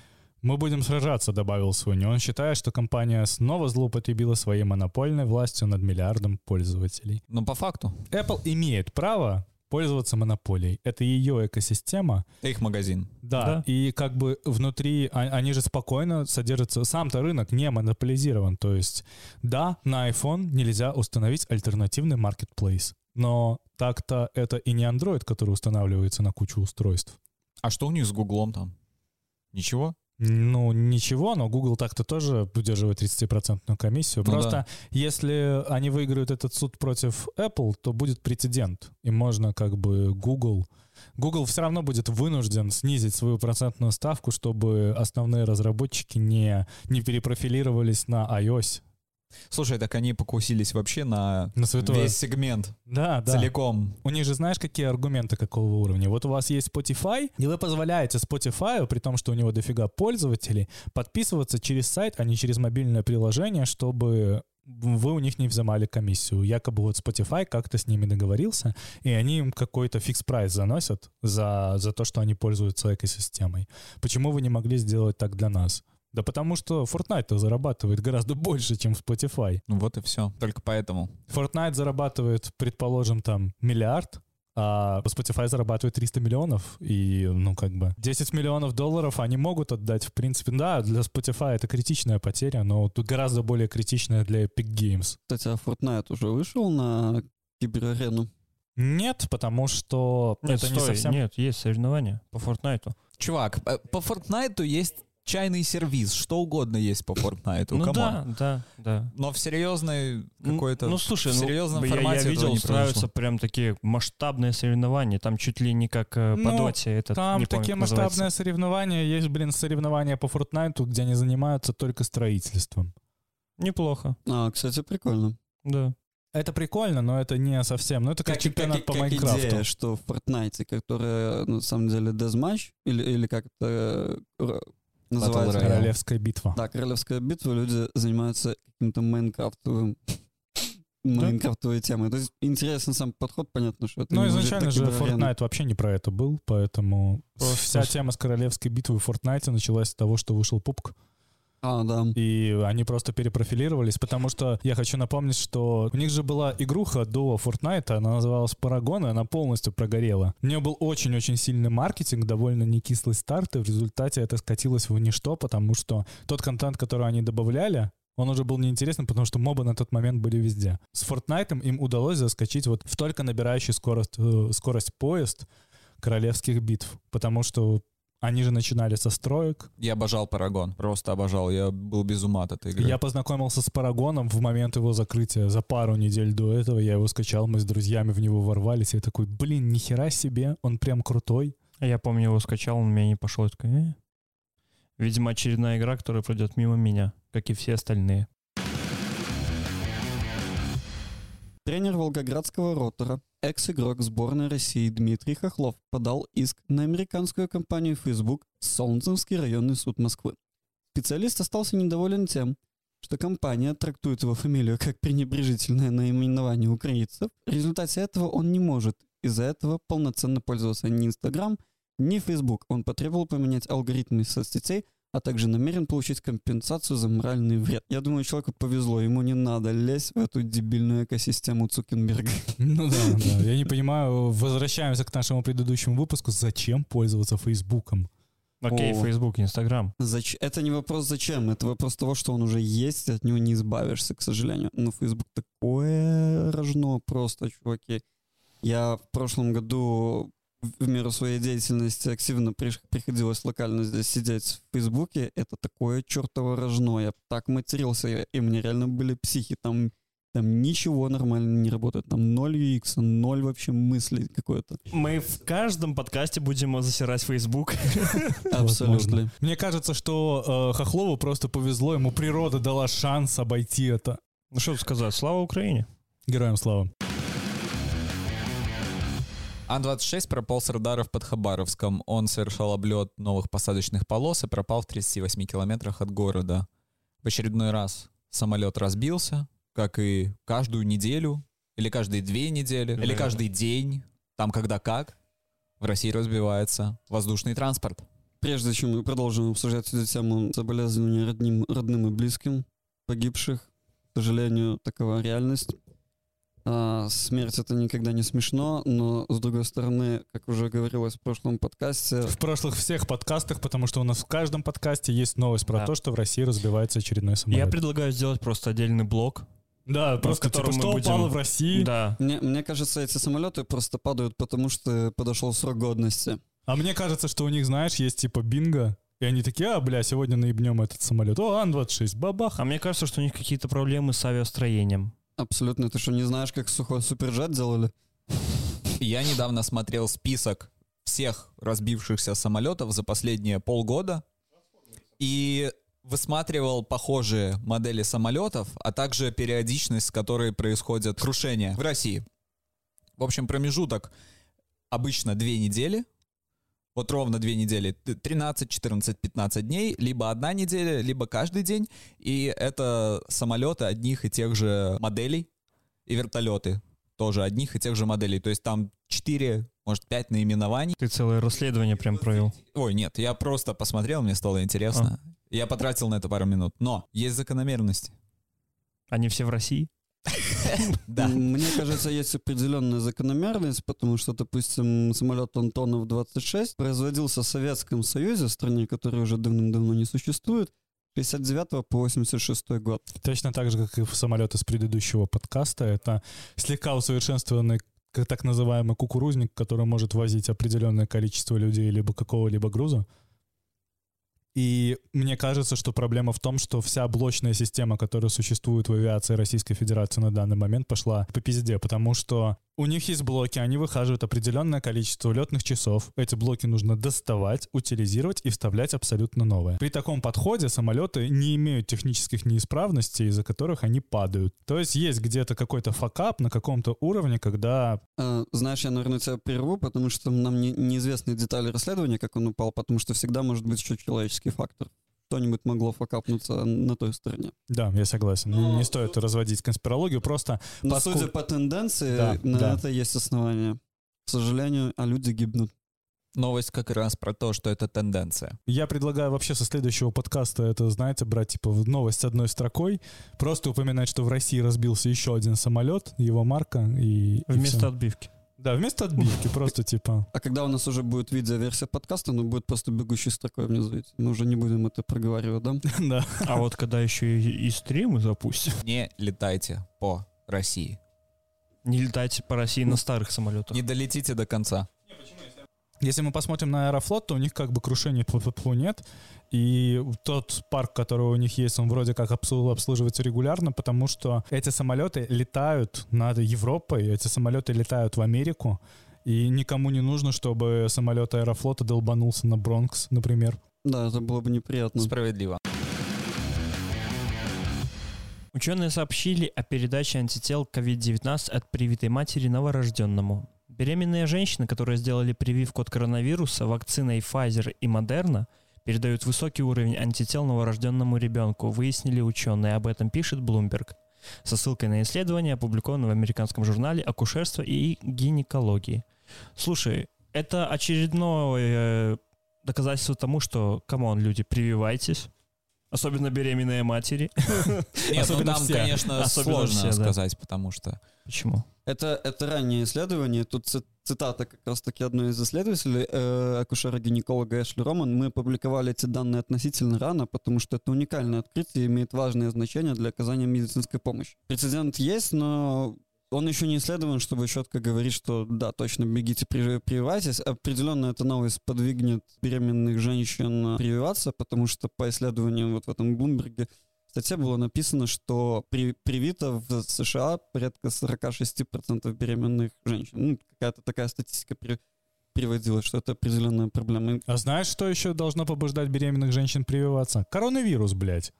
[0.42, 2.04] Мы будем сражаться, добавил Суни.
[2.04, 7.22] Он считает, что компания снова злоупотребила своей монопольной властью над миллиардом пользователей.
[7.28, 10.80] Но по факту, Apple имеет право пользоваться монополией.
[10.84, 12.26] Это ее экосистема.
[12.40, 13.08] это их магазин.
[13.22, 13.62] Да, Да.
[13.66, 16.84] и как бы внутри а- они же спокойно содержатся.
[16.84, 18.56] Сам-то рынок не монополизирован.
[18.58, 19.04] То есть,
[19.42, 22.92] да, на iPhone нельзя установить альтернативный marketplace.
[23.14, 27.18] Но так-то это и не Android, который устанавливается на кучу устройств.
[27.62, 28.76] А что у них с Гуглом там?
[29.52, 29.94] Ничего?
[30.24, 34.24] Ну, ничего, но Google так-то тоже удерживает 30% комиссию.
[34.24, 34.66] Ну Просто да.
[34.92, 38.92] если они выиграют этот суд против Apple, то будет прецедент.
[39.02, 40.64] И можно как бы Google...
[41.16, 48.06] Google все равно будет вынужден снизить свою процентную ставку, чтобы основные разработчики не, не перепрофилировались
[48.06, 48.82] на iOS.
[49.48, 52.02] Слушай, так они покусились вообще на На святое.
[52.04, 53.32] весь сегмент Да, да.
[53.32, 53.94] целиком.
[54.04, 56.08] У них же знаешь, какие аргументы какого уровня?
[56.08, 59.88] Вот у вас есть Spotify, и вы позволяете Spotify, при том, что у него дофига
[59.88, 65.86] пользователей, подписываться через сайт, а не через мобильное приложение, чтобы вы у них не взимали
[65.86, 66.42] комиссию.
[66.42, 71.74] Якобы вот Spotify как-то с ними договорился, и они им какой-то fix price заносят за,
[71.78, 73.66] за то, что они пользуются экосистемой.
[74.00, 75.82] Почему вы не могли сделать так для нас?
[76.12, 79.60] Да потому что Fortnite зарабатывает гораздо больше, чем Spotify.
[79.66, 80.32] Ну вот и все.
[80.38, 81.08] Только поэтому.
[81.28, 84.20] Fortnite зарабатывает, предположим, там миллиард,
[84.54, 90.04] а Spotify зарабатывает 300 миллионов, и, ну, как бы, 10 миллионов долларов они могут отдать,
[90.04, 94.66] в принципе, да, для Spotify это критичная потеря, но тут гораздо более критичная для Epic
[94.66, 95.16] Games.
[95.26, 97.22] Кстати, а Fortnite уже вышел на
[97.60, 98.28] киберарену?
[98.76, 101.12] Нет, потому что Нет, это не стой, совсем...
[101.12, 102.92] нет, есть соревнования по Фортнайту.
[103.18, 107.68] Чувак, э, по Fortnite есть чайный сервис, что угодно есть по Fortnite.
[107.70, 109.12] Ну да, да, да.
[109.16, 110.88] Но в серьезной Ну, какой-то...
[110.88, 114.52] Ну, слушай, в ну, серьезном я- я, формате этого видел, не устраиваются прям такие масштабные
[114.52, 115.18] соревнования.
[115.18, 116.90] Там чуть ли не как э, по Ну, доте.
[116.92, 121.14] Этот, Там не помню, такие как масштабные соревнования, есть, блин, соревнования по Fortnite, где они
[121.14, 122.92] занимаются только строительством.
[123.58, 125.36] Неплохо, А, кстати, прикольно.
[125.64, 125.94] да.
[126.34, 128.04] Это прикольно, но это не совсем.
[128.04, 129.38] Ну, это как, чемпионат по как Майнкрафту.
[129.48, 134.58] идея, что в Fortnite, которая на самом деле дезматч, или, или как это э,
[135.12, 135.58] называется?
[135.58, 135.62] Royale.
[135.68, 136.54] Королевская битва.
[136.56, 139.96] Да, королевская битва, люди занимаются каким-то майнкрафтовым
[141.04, 142.10] майнкрафтовой темы.
[142.10, 144.84] То есть интересен сам подход, понятно, что это Ну, изначально же.
[144.84, 149.50] Fortnite вообще не про это был, поэтому Просто- вся тема с королевской битвой в Fortnite
[149.50, 150.94] началась с того, что вышел PUBG.
[151.62, 152.04] А, да.
[152.16, 157.04] И они просто перепрофилировались, потому что я хочу напомнить, что у них же была игруха
[157.04, 160.34] до Fortnite, она называлась Paragon, и она полностью прогорела.
[160.42, 164.98] У нее был очень-очень сильный маркетинг, довольно некислый старт, и в результате это скатилось в
[164.98, 169.64] ничто, потому что тот контент, который они добавляли, он уже был неинтересен, потому что мобы
[169.64, 170.80] на тот момент были везде.
[170.92, 175.46] С Fortnite им удалось заскочить вот в только набирающий скорость, э, скорость поезд
[176.00, 177.80] королевских битв, потому что
[178.22, 181.50] они же начинали со строек, Я обожал Парагон, просто обожал.
[181.50, 182.84] Я был без ума от этой игры.
[182.84, 185.48] я познакомился с Парагоном в момент его закрытия.
[185.48, 188.94] За пару недель до этого я его скачал, мы с друзьями в него ворвались.
[188.94, 191.56] Я такой, блин, нихера себе, он прям крутой.
[191.80, 193.44] А Я помню, его скачал, он у меня не пошел.
[193.44, 193.94] Я такой, «Э».
[194.98, 198.28] Видимо, очередная игра, которая пройдет мимо меня, как и все остальные.
[201.64, 208.64] Тренер Волгоградского ротора, экс-игрок сборной России Дмитрий Хохлов подал иск на американскую компанию Facebook в
[208.64, 210.34] Солнцевский районный суд Москвы.
[210.94, 212.56] Специалист остался недоволен тем,
[213.00, 217.30] что компания трактует его фамилию как пренебрежительное наименование украинцев.
[217.46, 221.58] В результате этого он не может из-за этого полноценно пользоваться ни Instagram,
[221.98, 222.64] ни Facebook.
[222.68, 227.84] Он потребовал поменять алгоритмы соцсетей, а также намерен получить компенсацию за моральный вред.
[227.90, 232.30] Я думаю, человеку повезло, ему не надо лезть в эту дебильную экосистему Цукенберга.
[232.58, 233.44] Ну да, да.
[233.44, 236.30] Я не понимаю, возвращаемся к нашему предыдущему выпуску.
[236.30, 238.08] Зачем пользоваться Фейсбуком?
[238.62, 239.02] Окей, О.
[239.02, 239.92] Facebook, Instagram.
[239.98, 243.54] Зач- Это не вопрос зачем, это вопрос того, что он уже есть, от него не
[243.54, 244.70] избавишься, к сожалению.
[244.72, 248.00] Но Facebook такое рожно просто, чуваки.
[248.62, 250.30] Я в прошлом году
[250.78, 255.32] в меру своей деятельности активно приходилось локально здесь сидеть в Фейсбуке.
[255.36, 257.00] Это такое чертово рожно.
[257.00, 259.56] Я так матерился, я- и мне реально были психи.
[259.60, 259.90] Там,
[260.32, 262.06] там ничего нормально не работает.
[262.08, 264.76] Там ноль UX, ноль вообще мыслей какой-то.
[264.92, 267.74] Мы в каждом подкасте будем засирать Facebook.
[268.52, 269.30] Абсолютно.
[269.40, 274.18] Мне кажется, что э, Хохлову просто повезло, ему природа дала шанс обойти это.
[274.50, 275.86] Ну что сказать, слава Украине.
[276.26, 276.88] Героям слава.
[279.74, 282.02] Ан-26 пропал с радаров под Хабаровском.
[282.04, 286.68] Он совершал облет новых посадочных полос и пропал в 38 километрах от города.
[287.22, 291.42] В очередной раз самолет разбился, как и каждую неделю,
[291.78, 294.02] или каждые две недели, или каждый день,
[294.36, 295.16] там когда как,
[295.78, 298.04] в России разбивается воздушный транспорт.
[298.40, 302.66] Прежде чем мы продолжим обсуждать эту тему соболезнования родным, родным и близким
[303.06, 303.62] погибших,
[304.12, 305.74] к сожалению, такова реальность.
[306.64, 311.58] А, смерть это никогда не смешно, но с другой стороны, как уже говорилось в прошлом
[311.58, 315.78] подкасте, В прошлых всех подкастах, потому что у нас в каждом подкасте есть новость про
[315.80, 315.86] Да.
[315.86, 317.70] то, что в России разбивается очередной Я самолет.
[317.70, 319.44] предлагаю сделать просто отдельный блок.
[319.86, 321.82] Да, просто типа, мы что будем- упало в России?
[321.82, 322.16] Да.
[322.20, 326.38] мне, мне кажется, эти самолеты просто падают, потому что подошел срок годности.
[326.66, 330.04] А мне кажется, что у них, знаешь, есть типа бинго, и они такие, а, бля,
[330.04, 331.40] сегодня наебнем этот самолет.
[331.40, 332.60] О, Ан-26, бабах.
[332.60, 335.12] А мне кажется, что у них какие-то проблемы с авиастроением.
[335.36, 335.90] Абсолютно.
[335.90, 337.90] Ты что, не знаешь, как сухой суперджет делали?
[339.00, 340.70] Я недавно смотрел список
[341.04, 344.22] всех разбившихся самолетов за последние полгода
[345.18, 345.70] и
[346.02, 352.24] высматривал похожие модели самолетов, а также периодичность, с которой происходят крушения в России.
[353.16, 354.12] В общем, промежуток
[354.90, 356.04] обычно две недели,
[356.94, 361.88] вот ровно две недели, т- 13, 14, 15 дней, либо одна неделя, либо каждый день,
[362.18, 365.48] и это самолеты одних и тех же моделей,
[366.06, 366.82] и вертолеты
[367.16, 368.40] тоже одних и тех же моделей.
[368.40, 370.94] То есть там 4, может, 5 наименований.
[370.98, 372.52] Ты целое расследование прям провел.
[372.74, 375.20] Ой, нет, я просто посмотрел, мне стало интересно.
[375.50, 376.74] Я потратил на это пару минут.
[376.78, 378.12] Но есть закономерности.
[379.10, 379.88] Они все в России?
[381.06, 381.28] Да.
[381.28, 388.86] Мне кажется, есть определенная закономерность, потому что, допустим, самолет Антонов-26 производился в Советском Союзе, стране,
[388.86, 390.70] которая уже давным-давно не существует,
[391.14, 393.02] с 69 по 86 год.
[393.22, 395.84] Точно так же, как и самолет из предыдущего подкаста.
[395.84, 396.22] Это
[396.56, 397.80] слегка усовершенствованный
[398.12, 403.06] так называемый кукурузник, который может возить определенное количество людей либо какого-либо груза.
[404.54, 409.34] И мне кажется, что проблема в том, что вся блочная система, которая существует в авиации
[409.34, 413.76] Российской Федерации на данный момент, пошла по пизде, потому что у них есть блоки, они
[413.76, 416.10] выхаживают определенное количество летных часов.
[416.16, 419.78] Эти блоки нужно доставать, утилизировать и вставлять абсолютно новые.
[419.78, 424.52] При таком подходе самолеты не имеют технических неисправностей, из-за которых они падают.
[424.66, 429.38] То есть есть где-то какой-то факап на каком-то уровне, когда А, знаешь, я, наверное, тебя
[429.38, 433.64] прерву, потому что нам не- неизвестны детали расследования, как он упал, потому что всегда может
[433.64, 434.88] быть еще человеческий фактор.
[435.32, 437.52] Что-нибудь могло факапнуться на той стороне.
[437.68, 438.50] Да, я согласен.
[438.50, 442.74] Но- Не стоит разводить конспирологию, просто Но Поску- судя по тенденции, Да, на да.
[442.74, 443.78] это есть основания.
[444.26, 445.70] К сожалению, а люди гибнут.
[446.34, 448.58] Новость как раз про то, что это тенденция.
[448.66, 453.00] Я предлагаю вообще со следующего подкаста это, знаете, брать типа новость одной строкой,
[453.38, 457.38] просто упоминать, что в России разбился еще один самолет, его марка и...
[457.38, 457.88] и Вместо всё.
[457.88, 458.30] отбивки.
[458.62, 460.24] Да, вместо отбивки, просто типа...
[460.32, 464.02] А когда у нас уже будет видеоверсия подкаста, ну будет просто бегущей строкой внизу.
[464.18, 465.74] Мы уже не будем это проговаривать, да?
[465.98, 466.24] Да.
[466.46, 471.00] А вот когда еще и, и стримы запустим, Не летайте по России.
[471.82, 473.74] не летайте по России на старых самолетах.
[473.74, 474.88] Не долетите до конца.
[476.02, 479.04] Если мы посмотрим на Аэрофлот, то у них как бы крушений тьфу-тьфу-тьфу нет.
[479.52, 484.42] И тот парк, который у них есть, он вроде как обслу- обслуживается регулярно, потому что
[484.50, 488.80] эти самолеты летают над Европой, эти самолеты летают в Америку,
[489.24, 493.60] и никому не нужно, чтобы самолет Аэрофлота долбанулся на Бронкс, например.
[493.84, 495.00] Да, это было бы неприятно.
[495.00, 495.58] Справедливо.
[498.54, 503.48] Ученые сообщили о передаче антител COVID-19 от привитой матери новорожденному.
[503.82, 508.44] Беременные женщины, которые сделали прививку от коронавируса вакциной Pfizer и Moderna,
[508.84, 512.74] передают высокий уровень антител новорожденному ребенку, выяснили ученые.
[512.76, 513.94] Об этом пишет Bloomberg.
[514.44, 519.02] Со ссылкой на исследование, опубликованное в американском журнале «Акушерство и гинекологии».
[519.56, 522.16] Слушай, это очередное э,
[522.62, 525.26] доказательство тому, что, come on, люди, прививайтесь.
[525.92, 527.30] Особенно беременные матери.
[528.10, 528.72] Нет, ну там, все.
[528.72, 529.92] конечно, Особенно сложно все, да.
[529.92, 530.98] сказать, потому что...
[531.24, 531.64] Почему?
[531.84, 533.44] Это, это раннее исследование.
[533.44, 538.16] Тут ци- цитата как раз-таки одной из исследователей, э, акушера-гинеколога Эшли Роман.
[538.16, 542.94] Мы опубликовали эти данные относительно рано, потому что это уникальное открытие и имеет важное значение
[542.94, 544.36] для оказания медицинской помощи.
[544.46, 545.96] Прецедент есть, но
[546.32, 550.40] он еще не исследован, чтобы четко говорить, что да, точно бегите, при- прививайтесь.
[550.40, 556.68] Определенно эта новость подвигнет беременных женщин прививаться, потому что по исследованиям вот в этом Блумберге
[557.10, 563.10] статье было написано, что при, привито в США порядка 46% беременных женщин.
[563.18, 564.78] Ну, какая-то такая статистика при-
[565.34, 567.20] приводилась, что это определенная проблема.
[567.26, 570.24] А знаешь, что еще должно побуждать беременных женщин прививаться?
[570.30, 571.32] Коронавирус, блядь.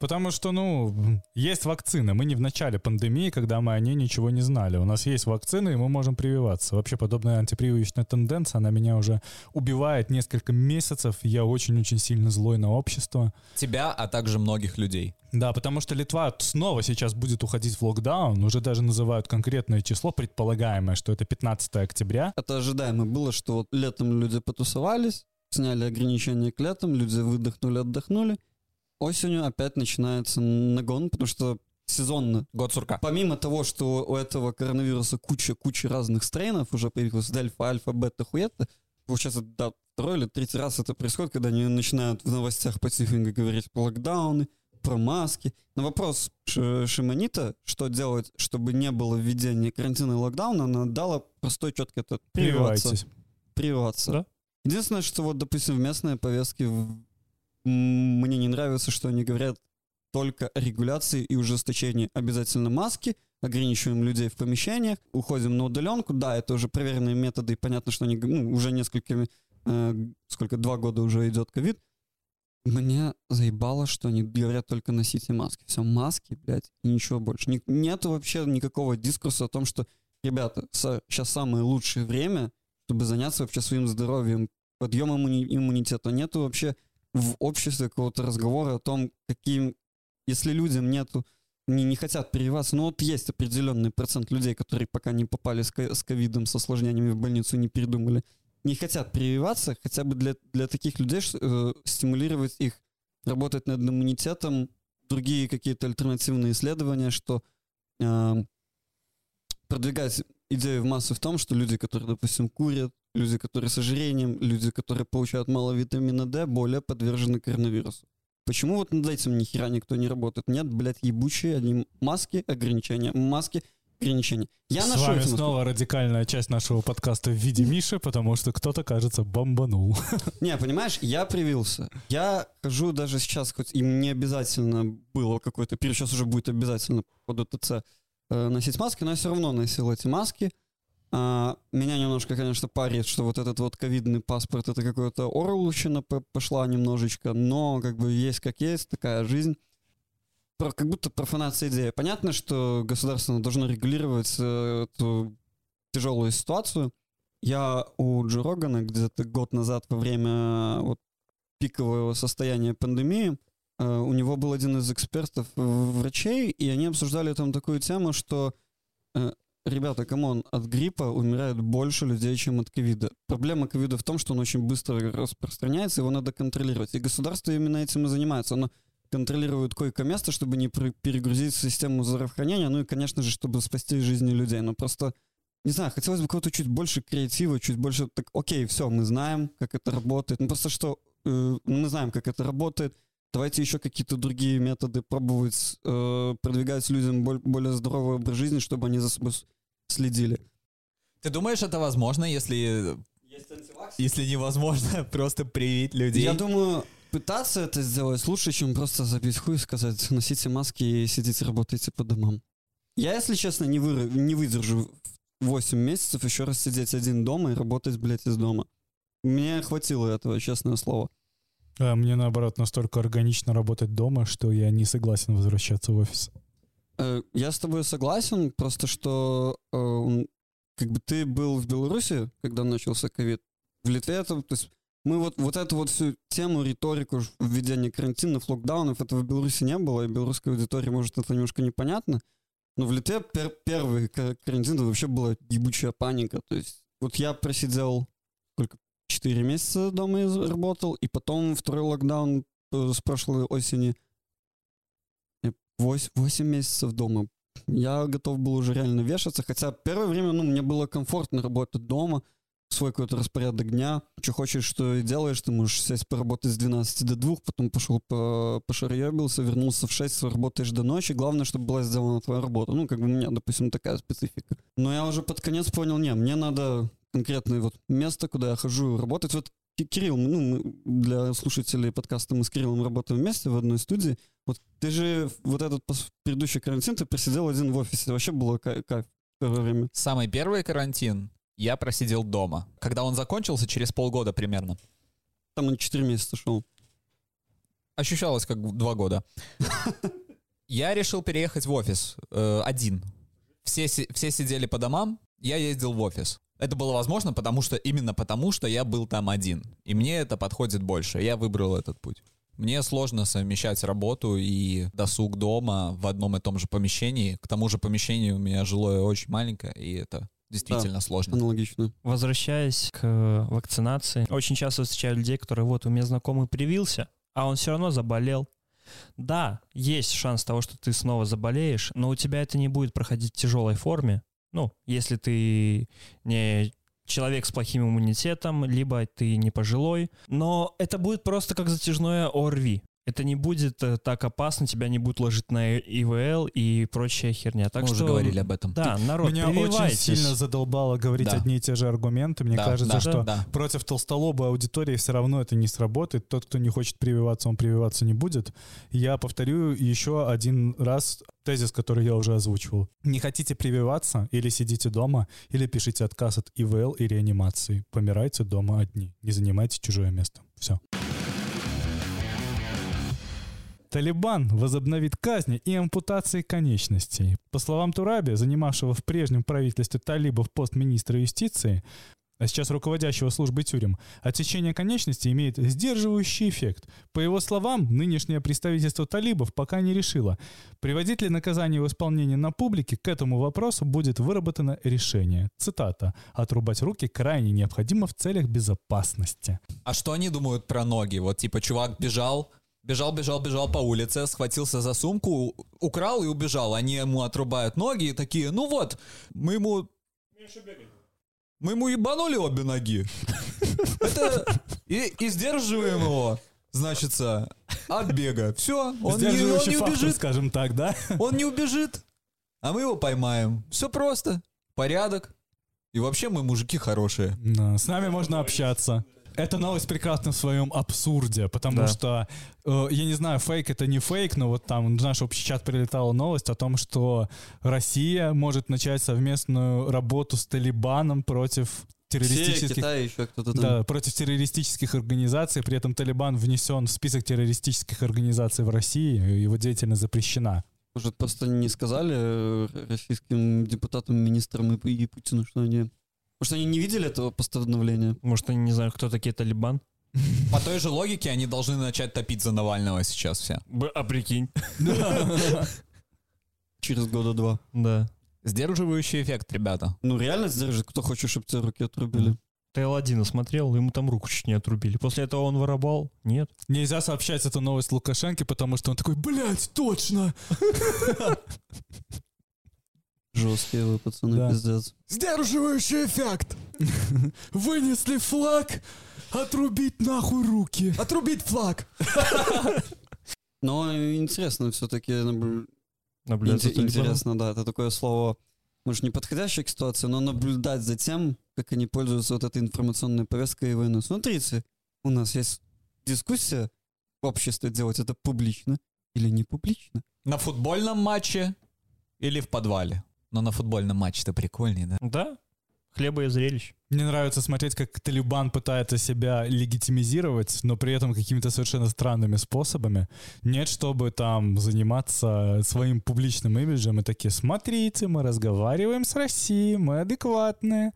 [0.00, 2.14] Потому что, ну, есть вакцина.
[2.14, 4.76] Мы не в начале пандемии, когда мы о ней ничего не знали.
[4.76, 6.74] У нас есть вакцина, и мы можем прививаться.
[6.74, 11.16] Вообще, подобная антипрививочная тенденция, она меня уже убивает несколько месяцев.
[11.22, 13.32] Я очень-очень сильно злой на общество.
[13.54, 15.14] Тебя, а также многих людей.
[15.32, 18.44] Да, потому что Литва снова сейчас будет уходить в локдаун.
[18.44, 22.32] Уже даже называют конкретное число, предполагаемое, что это 15 октября.
[22.36, 28.36] Это ожидаемо было, что вот летом люди потусовались, сняли ограничения к летам, люди выдохнули, отдохнули.
[28.98, 32.98] Осенью опять начинается нагон, потому что сезонно Год сурка.
[33.02, 38.66] Помимо того, что у этого коронавируса куча-куча разных стрейнов уже появилось, дельфа, альфа, бета, хуета,
[39.06, 43.32] получается, да, второй или третий раз это происходит, когда они начинают в новостях по цифринге
[43.32, 44.48] говорить про локдауны,
[44.80, 45.52] про маски.
[45.76, 51.22] На вопрос Ш- Шимонита, что делать, чтобы не было введения карантина и локдауна, она дала
[51.40, 52.22] простой, четкий ответ.
[52.32, 52.88] Прививаться.
[52.90, 53.06] Прививайтесь.
[53.54, 54.12] Прививаться.
[54.12, 54.26] Да.
[54.64, 56.96] Единственное, что вот, допустим, в местной повестке в-
[57.64, 59.58] мне не нравится, что они говорят
[60.12, 62.10] только о регуляции и ужесточении.
[62.14, 66.12] Обязательно маски, ограничиваем людей в помещениях, уходим на удаленку.
[66.12, 69.28] Да, это уже проверенные методы, и понятно, что они ну, уже несколькими,
[69.64, 69.94] э,
[70.28, 71.80] сколько, два года уже идет ковид.
[72.64, 75.64] Мне заебало, что они говорят только носите маски.
[75.66, 77.50] Все, маски, блядь, и ничего больше.
[77.50, 79.86] Ни- нету вообще никакого дискурса о том, что,
[80.22, 82.52] ребята, сейчас самое лучшее время,
[82.86, 84.48] чтобы заняться вообще своим здоровьем,
[84.78, 86.10] подъемом иммуни- иммунитета.
[86.10, 86.74] Нету вообще
[87.14, 89.76] в обществе какого-то разговора о том, каким,
[90.26, 91.24] если людям нету,
[91.66, 95.70] не, не хотят прививаться, ну вот есть определенный процент людей, которые пока не попали с,
[95.70, 98.22] ко- с ковидом, с осложнениями в больницу, не передумали,
[98.64, 102.80] не хотят прививаться, хотя бы для, для таких людей э, стимулировать их
[103.24, 104.68] работать над иммунитетом,
[105.08, 107.42] другие какие-то альтернативные исследования, что
[108.00, 108.44] э,
[109.68, 114.38] продвигать идею в массу в том, что люди, которые, допустим, курят, люди, которые с ожирением,
[114.40, 118.06] люди, которые получают мало витамина D, более подвержены коронавирусу.
[118.46, 120.48] Почему вот над этим ни хера никто не работает?
[120.48, 123.62] Нет, блядь, ебучие они маски, ограничения, маски,
[124.00, 124.48] ограничения.
[124.68, 128.84] Я С нашел вами снова радикальная часть нашего подкаста в виде Миши, потому что кто-то,
[128.84, 129.96] кажется, бомбанул.
[130.40, 131.88] Не, понимаешь, я привился.
[132.10, 137.40] Я хожу даже сейчас, хоть им не обязательно было период, сейчас уже будет обязательно под
[137.40, 137.82] ОТЦ
[138.30, 140.50] э, носить маски, но я все равно носил эти маски.
[141.16, 146.66] А, меня немножко, конечно, парит, что вот этот вот ковидный паспорт, это какая-то орлучина пошла
[146.66, 149.56] немножечко, но как бы есть как есть, такая жизнь.
[150.56, 151.90] Про- как будто профанация идеи.
[151.90, 155.36] Понятно, что государство должно регулировать э, эту
[155.92, 156.90] тяжелую ситуацию.
[157.42, 160.98] Я у Джо Рогана где-то год назад во время вот
[161.60, 163.38] пикового состояния пандемии,
[163.78, 168.52] э, у него был один из экспертов врачей, и они обсуждали там такую тему, что
[169.14, 169.30] э,
[169.64, 173.10] ребята, come on, от гриппа умирает больше людей, чем от ковида.
[173.26, 176.94] Проблема ковида в том, что он очень быстро распространяется, его надо контролировать.
[176.94, 178.54] И государство именно этим и занимается.
[178.54, 178.70] Оно
[179.10, 184.60] контролирует койко-место, чтобы не перегрузить систему здравоохранения, ну и, конечно же, чтобы спасти жизни людей.
[184.60, 185.14] Но просто,
[185.64, 189.50] не знаю, хотелось бы какого-то чуть больше креатива, чуть больше так, окей, все, мы знаем,
[189.58, 190.40] как это работает.
[190.40, 192.96] Ну просто что, э, мы знаем, как это работает,
[193.32, 198.86] давайте еще какие-то другие методы пробовать э, продвигать людям более, более здоровый образ жизни, чтобы
[198.86, 199.32] они за собой
[199.88, 200.40] следили.
[201.20, 202.96] Ты думаешь, это возможно, если...
[203.98, 206.22] Если невозможно просто привить людей?
[206.22, 211.06] Я думаю, пытаться это сделать лучше, чем просто забить хуй и сказать, носите маски и
[211.06, 212.42] сидите, работайте по домам.
[212.96, 214.90] Я, если честно, не, вы, не выдержу
[215.40, 218.66] 8 месяцев еще раз сидеть один дома и работать, блядь, из дома.
[219.22, 221.08] Мне хватило этого, честное слово.
[221.78, 226.30] А мне, наоборот, настолько органично работать дома, что я не согласен возвращаться в офис.
[226.98, 230.24] Э, я с тобой согласен, просто что э,
[230.76, 233.42] как бы ты был в Беларуси, когда начался ковид.
[233.82, 234.70] В Литве это, то есть
[235.04, 239.78] мы вот, вот эту вот всю тему, риторику введения карантинов, локдаунов, этого в Беларуси не
[239.78, 242.20] было, и белорусской аудитории, может, это немножко непонятно.
[242.76, 246.40] Но в Литве пер первый карантин вообще была ебучая паника.
[246.48, 248.08] То есть вот я просидел
[248.54, 248.78] сколько,
[249.08, 253.94] 4 месяца дома работал, и потом второй локдаун э, с прошлой осени
[255.78, 257.26] 8, 8 месяцев дома.
[257.66, 262.22] Я готов был уже реально вешаться, хотя первое время, ну, мне было комфортно работать дома,
[262.74, 264.02] свой какой-то распорядок дня.
[264.20, 265.40] Что хочешь, что и делаешь.
[265.40, 270.24] Ты можешь сесть поработать с 12 до 2, потом пошел по, пошарьебился, вернулся в 6,
[270.24, 271.12] работаешь до ночи.
[271.12, 272.72] Главное, чтобы была сделана твоя работа.
[272.72, 274.56] Ну, как бы у меня, допустим, такая специфика.
[274.76, 278.96] Но я уже под конец понял, не, мне надо конкретное вот место, куда я хожу
[278.96, 279.34] работать.
[279.34, 284.16] Вот Кирилл, ну, для слушателей подкаста мы с Кириллом работаем вместе в одной студии.
[284.46, 285.82] Вот ты же вот этот
[286.22, 288.12] предыдущий карантин, ты просидел один в офисе.
[288.12, 289.88] Вообще было кайф в первое время.
[289.92, 292.68] Самый первый карантин я просидел дома.
[292.78, 294.76] Когда он закончился, через полгода примерно.
[295.54, 296.64] Там он 4 месяца шел.
[297.96, 299.24] Ощущалось как два года.
[300.66, 303.04] Я решил переехать в офис э, один.
[303.64, 306.40] Все, все сидели по домам, я ездил в офис.
[306.58, 309.62] Это было возможно, потому что именно потому, что я был там один.
[309.84, 311.20] И мне это подходит больше.
[311.20, 312.22] Я выбрал этот путь.
[312.56, 317.36] Мне сложно совмещать работу и досуг дома в одном и том же помещении.
[317.40, 321.36] К тому же помещение у меня жилое очень маленькое, и это действительно да, сложно.
[321.36, 321.92] Аналогично.
[322.04, 327.56] Возвращаясь к вакцинации, очень часто встречаю людей, которые вот у меня знакомый привился, а он
[327.56, 328.48] все равно заболел.
[329.16, 333.34] Да, есть шанс того, что ты снова заболеешь, но у тебя это не будет проходить
[333.34, 334.22] в тяжелой форме.
[334.54, 335.88] Ну, если ты
[336.22, 336.72] не
[337.06, 340.10] человек с плохим иммунитетом, либо ты не пожилой.
[340.28, 344.98] Но это будет просто как затяжное ОРВИ это не будет э, так опасно, тебя не
[344.98, 347.68] будут ложить на ИВЛ и прочая херня.
[347.68, 348.72] Так Мы что, уже говорили об этом.
[348.72, 351.36] Да, народ, Меня очень сильно задолбало говорить да.
[351.36, 352.44] одни и те же аргументы.
[352.44, 353.46] Мне да, кажется, да, что да.
[353.52, 356.28] против толстолобой аудитории все равно это не сработает.
[356.28, 358.52] Тот, кто не хочет прививаться, он прививаться не будет.
[358.90, 362.88] Я повторю еще один раз тезис, который я уже озвучивал.
[363.02, 367.84] Не хотите прививаться или сидите дома, или пишите отказ от ИВЛ и реанимации.
[367.90, 369.14] Помирайте дома одни.
[369.22, 370.40] Не занимайте чужое место.
[370.58, 370.80] Все.
[373.94, 377.36] Талибан возобновит казни и ампутации конечностей.
[377.52, 381.84] По словам Тураби, занимавшего в прежнем правительстве талибов пост министра юстиции,
[382.40, 386.88] а сейчас руководящего службы тюрем, отсечение конечностей имеет сдерживающий эффект.
[387.12, 390.38] По его словам, нынешнее представительство талибов пока не решило,
[390.80, 395.50] приводить ли наказание в исполнение на публике, к этому вопросу будет выработано решение.
[395.56, 396.14] Цитата.
[396.32, 399.60] «Отрубать руки крайне необходимо в целях безопасности».
[399.84, 401.18] А что они думают про ноги?
[401.18, 402.50] Вот типа чувак бежал,
[402.84, 406.74] Бежал, бежал, бежал по улице, схватился за сумку, украл и убежал.
[406.74, 408.98] Они ему отрубают ноги и такие, ну вот,
[409.32, 409.88] мы ему...
[411.60, 413.06] Мы ему ебанули обе ноги.
[414.00, 414.44] Это...
[414.86, 416.38] И, и сдерживаем его,
[416.72, 417.48] значится,
[417.88, 418.52] от бега.
[418.52, 420.16] Все, он не, он не убежит.
[420.16, 420.94] скажем так, да?
[421.18, 422.04] Он не убежит,
[422.60, 423.64] а мы его поймаем.
[423.70, 424.42] Все просто.
[424.74, 425.34] Порядок.
[425.94, 427.34] И вообще мы мужики хорошие.
[427.42, 429.06] Да, с нами можно общаться.
[429.36, 431.88] Эта новость прекрасна в своем абсурде, потому да.
[431.88, 432.28] что,
[432.64, 435.64] э, я не знаю, фейк это не фейк, но вот там в наш общий чат
[435.64, 437.28] прилетала новость о том, что
[437.60, 441.68] Россия может начать совместную работу с Талибаном против
[442.08, 442.66] террористических...
[442.66, 443.62] Все, Китай, еще кто-то там.
[443.62, 445.62] Да, против террористических организаций.
[445.64, 450.62] При этом Талибан внесен в список террористических организаций в России, его деятельность запрещена.
[450.94, 455.90] Может, просто не сказали э, российским депутатам, министрам и, и Путину, что они
[456.44, 458.16] может, они не видели этого постановления?
[458.20, 459.80] Может, они не знают, кто такие Талибан?
[460.52, 463.58] По той же логике они должны начать топить за Навального сейчас все.
[463.66, 464.50] Б- А прикинь.
[466.80, 467.58] Через года два.
[467.72, 468.06] Да.
[468.42, 469.96] Сдерживающий эффект, ребята.
[470.02, 472.36] Ну реально сдержит, кто хочет, чтобы тебе руки отрубили.
[472.74, 474.98] Ты Аладдина смотрел, ему там руку чуть не отрубили.
[474.98, 476.12] После этого он воровал?
[476.24, 476.50] Нет.
[476.68, 480.34] Нельзя сообщать эту новость Лукашенко, потому что он такой, блядь, точно!
[483.34, 484.50] Жесткие вы, пацаны, Да.
[484.50, 484.94] пиздец.
[485.08, 486.56] Сдерживающий эффект!
[487.52, 488.82] Вынесли флаг,
[489.30, 490.94] отрубить нахуй руки!
[490.98, 491.86] Отрубить флаг!
[493.62, 495.12] Но интересно все-таки
[496.26, 496.86] Наблюдать за Талибаном.
[496.88, 498.36] интересно, да, это такое слово,
[498.84, 503.24] может, не подходящее к ситуации, но наблюдать за тем, как они пользуются вот этой информационной
[503.24, 504.00] повесткой и войны.
[504.00, 504.64] Смотрите,
[505.02, 505.60] у нас есть
[506.06, 506.70] дискуссия
[507.20, 508.78] в обществе, делать это публично
[509.14, 510.02] или не публично.
[510.24, 511.54] На футбольном матче
[512.20, 513.02] или в подвале?
[513.34, 514.96] Но на футбольном матче-то прикольнее, да?
[515.00, 515.36] Да.
[515.96, 516.72] Хлеба и зрелищ.
[516.90, 523.08] Мне нравится смотреть, как Талибан пытается себя легитимизировать, но при этом какими-то совершенно странными способами.
[523.42, 530.02] Нет, чтобы там заниматься своим публичным имиджем и такие, смотрите, мы разговариваем с Россией, мы
[530.02, 530.92] адекватные.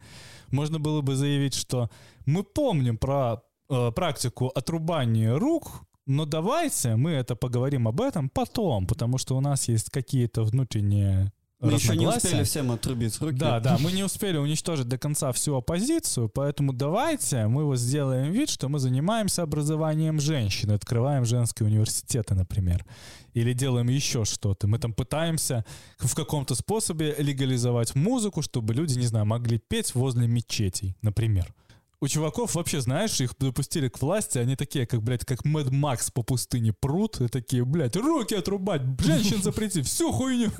[0.52, 1.90] Можно было бы заявить, что
[2.24, 8.86] мы помним про э, практику отрубания рук, но давайте мы это поговорим об этом потом,
[8.86, 13.36] потому что у нас есть какие-то внутренние Мы еще не успели всем отрубить руки.
[13.36, 18.30] Да, да, мы не успели уничтожить до конца всю оппозицию, поэтому давайте мы вот сделаем
[18.30, 22.86] вид, что мы занимаемся образованием женщин, открываем женские университеты, например,
[23.34, 24.68] или делаем еще что-то.
[24.68, 25.64] Мы там пытаемся
[25.98, 31.52] в каком-то способе легализовать музыку, чтобы люди, не знаю, могли петь возле мечетей, например.
[32.00, 36.10] У чуваков вообще, знаешь, их допустили к власти, они такие, как, блядь, как Мэд Макс
[36.12, 40.52] по пустыне прут, и такие, блядь, руки отрубать, женщин запрети, всю хуйню.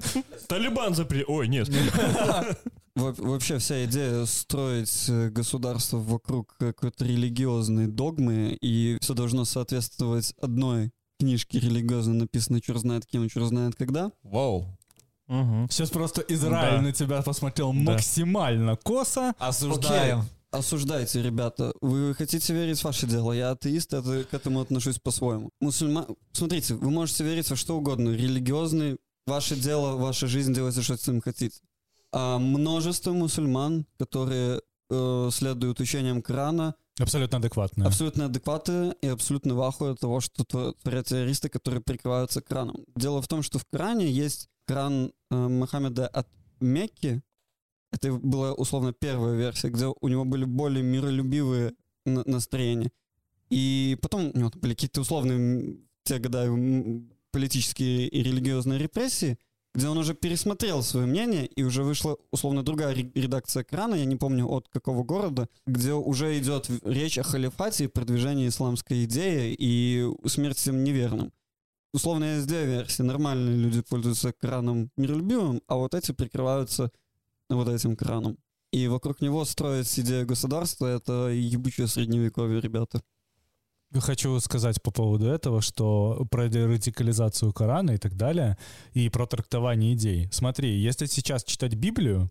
[0.49, 1.25] Талибан запри...
[1.29, 1.69] Ой, нет.
[2.97, 10.35] Во- Вообще вся идея строить э, государство вокруг какой-то религиозной догмы, и все должно соответствовать
[10.41, 14.11] одной книжке религиозной, написанной черт знает кем, черт знает когда.
[14.25, 14.67] Воу.
[15.29, 15.69] Мгм.
[15.71, 16.83] Сейчас просто Израиль Да.
[16.83, 17.93] на тебя посмотрел Да.
[17.93, 19.35] максимально косо.
[19.39, 20.25] Осуждаем.
[20.51, 21.73] Осуждайте, ребята.
[21.83, 23.33] Вы хотите верить в ваше дело.
[23.33, 25.51] Я атеист, это, к этому отношусь по-своему.
[25.61, 26.07] Мусульма...
[26.33, 28.11] Смотрите, вы можете верить во что угодно.
[28.11, 28.97] Религиозный,
[29.27, 31.59] ваше дело, ваша жизнь, делайте, что с этим хотите.
[32.13, 37.87] А множество мусульман, которые э, следуют учениям Корана, Абсолютно адекватно.
[37.87, 42.85] абсолютно адекваты и абсолютно в ахуе от того, что тво- творят террористы, которые прикрываются Кораном.
[42.97, 46.27] Дело в том, что в Коране есть Коран э, Мухаммеда от
[46.61, 47.23] Мекки.
[47.91, 51.73] Это была условно первая версия, где у него были более миролюбивые
[52.05, 52.91] на- настроения.
[53.51, 59.39] И потом у него были какие-то условные в те года м, политические и религиозные репрессии,
[59.75, 64.05] где он уже пересмотрел свое мнение, и уже вышла условно другая ре- редакция Корана, я
[64.05, 69.55] не помню от какого города, где уже идет речь о халифате и продвижении исламской идеи
[69.59, 71.33] и смерть всем неверным.
[71.95, 73.03] Условно две версии.
[73.03, 76.91] Нормальные люди пользуются Кораном миролюбивым, а вот эти прикрываются
[77.49, 78.37] вот этим Кораном.
[78.73, 83.03] И вокруг него строить идею государства— это ебучее средневековье, ребята.
[83.95, 88.59] Хочу сказать по поводу этого, что про радикализацию Корана и так далее,
[88.93, 90.29] и про трактование идей.
[90.31, 92.31] Смотри, если сейчас читать Библию,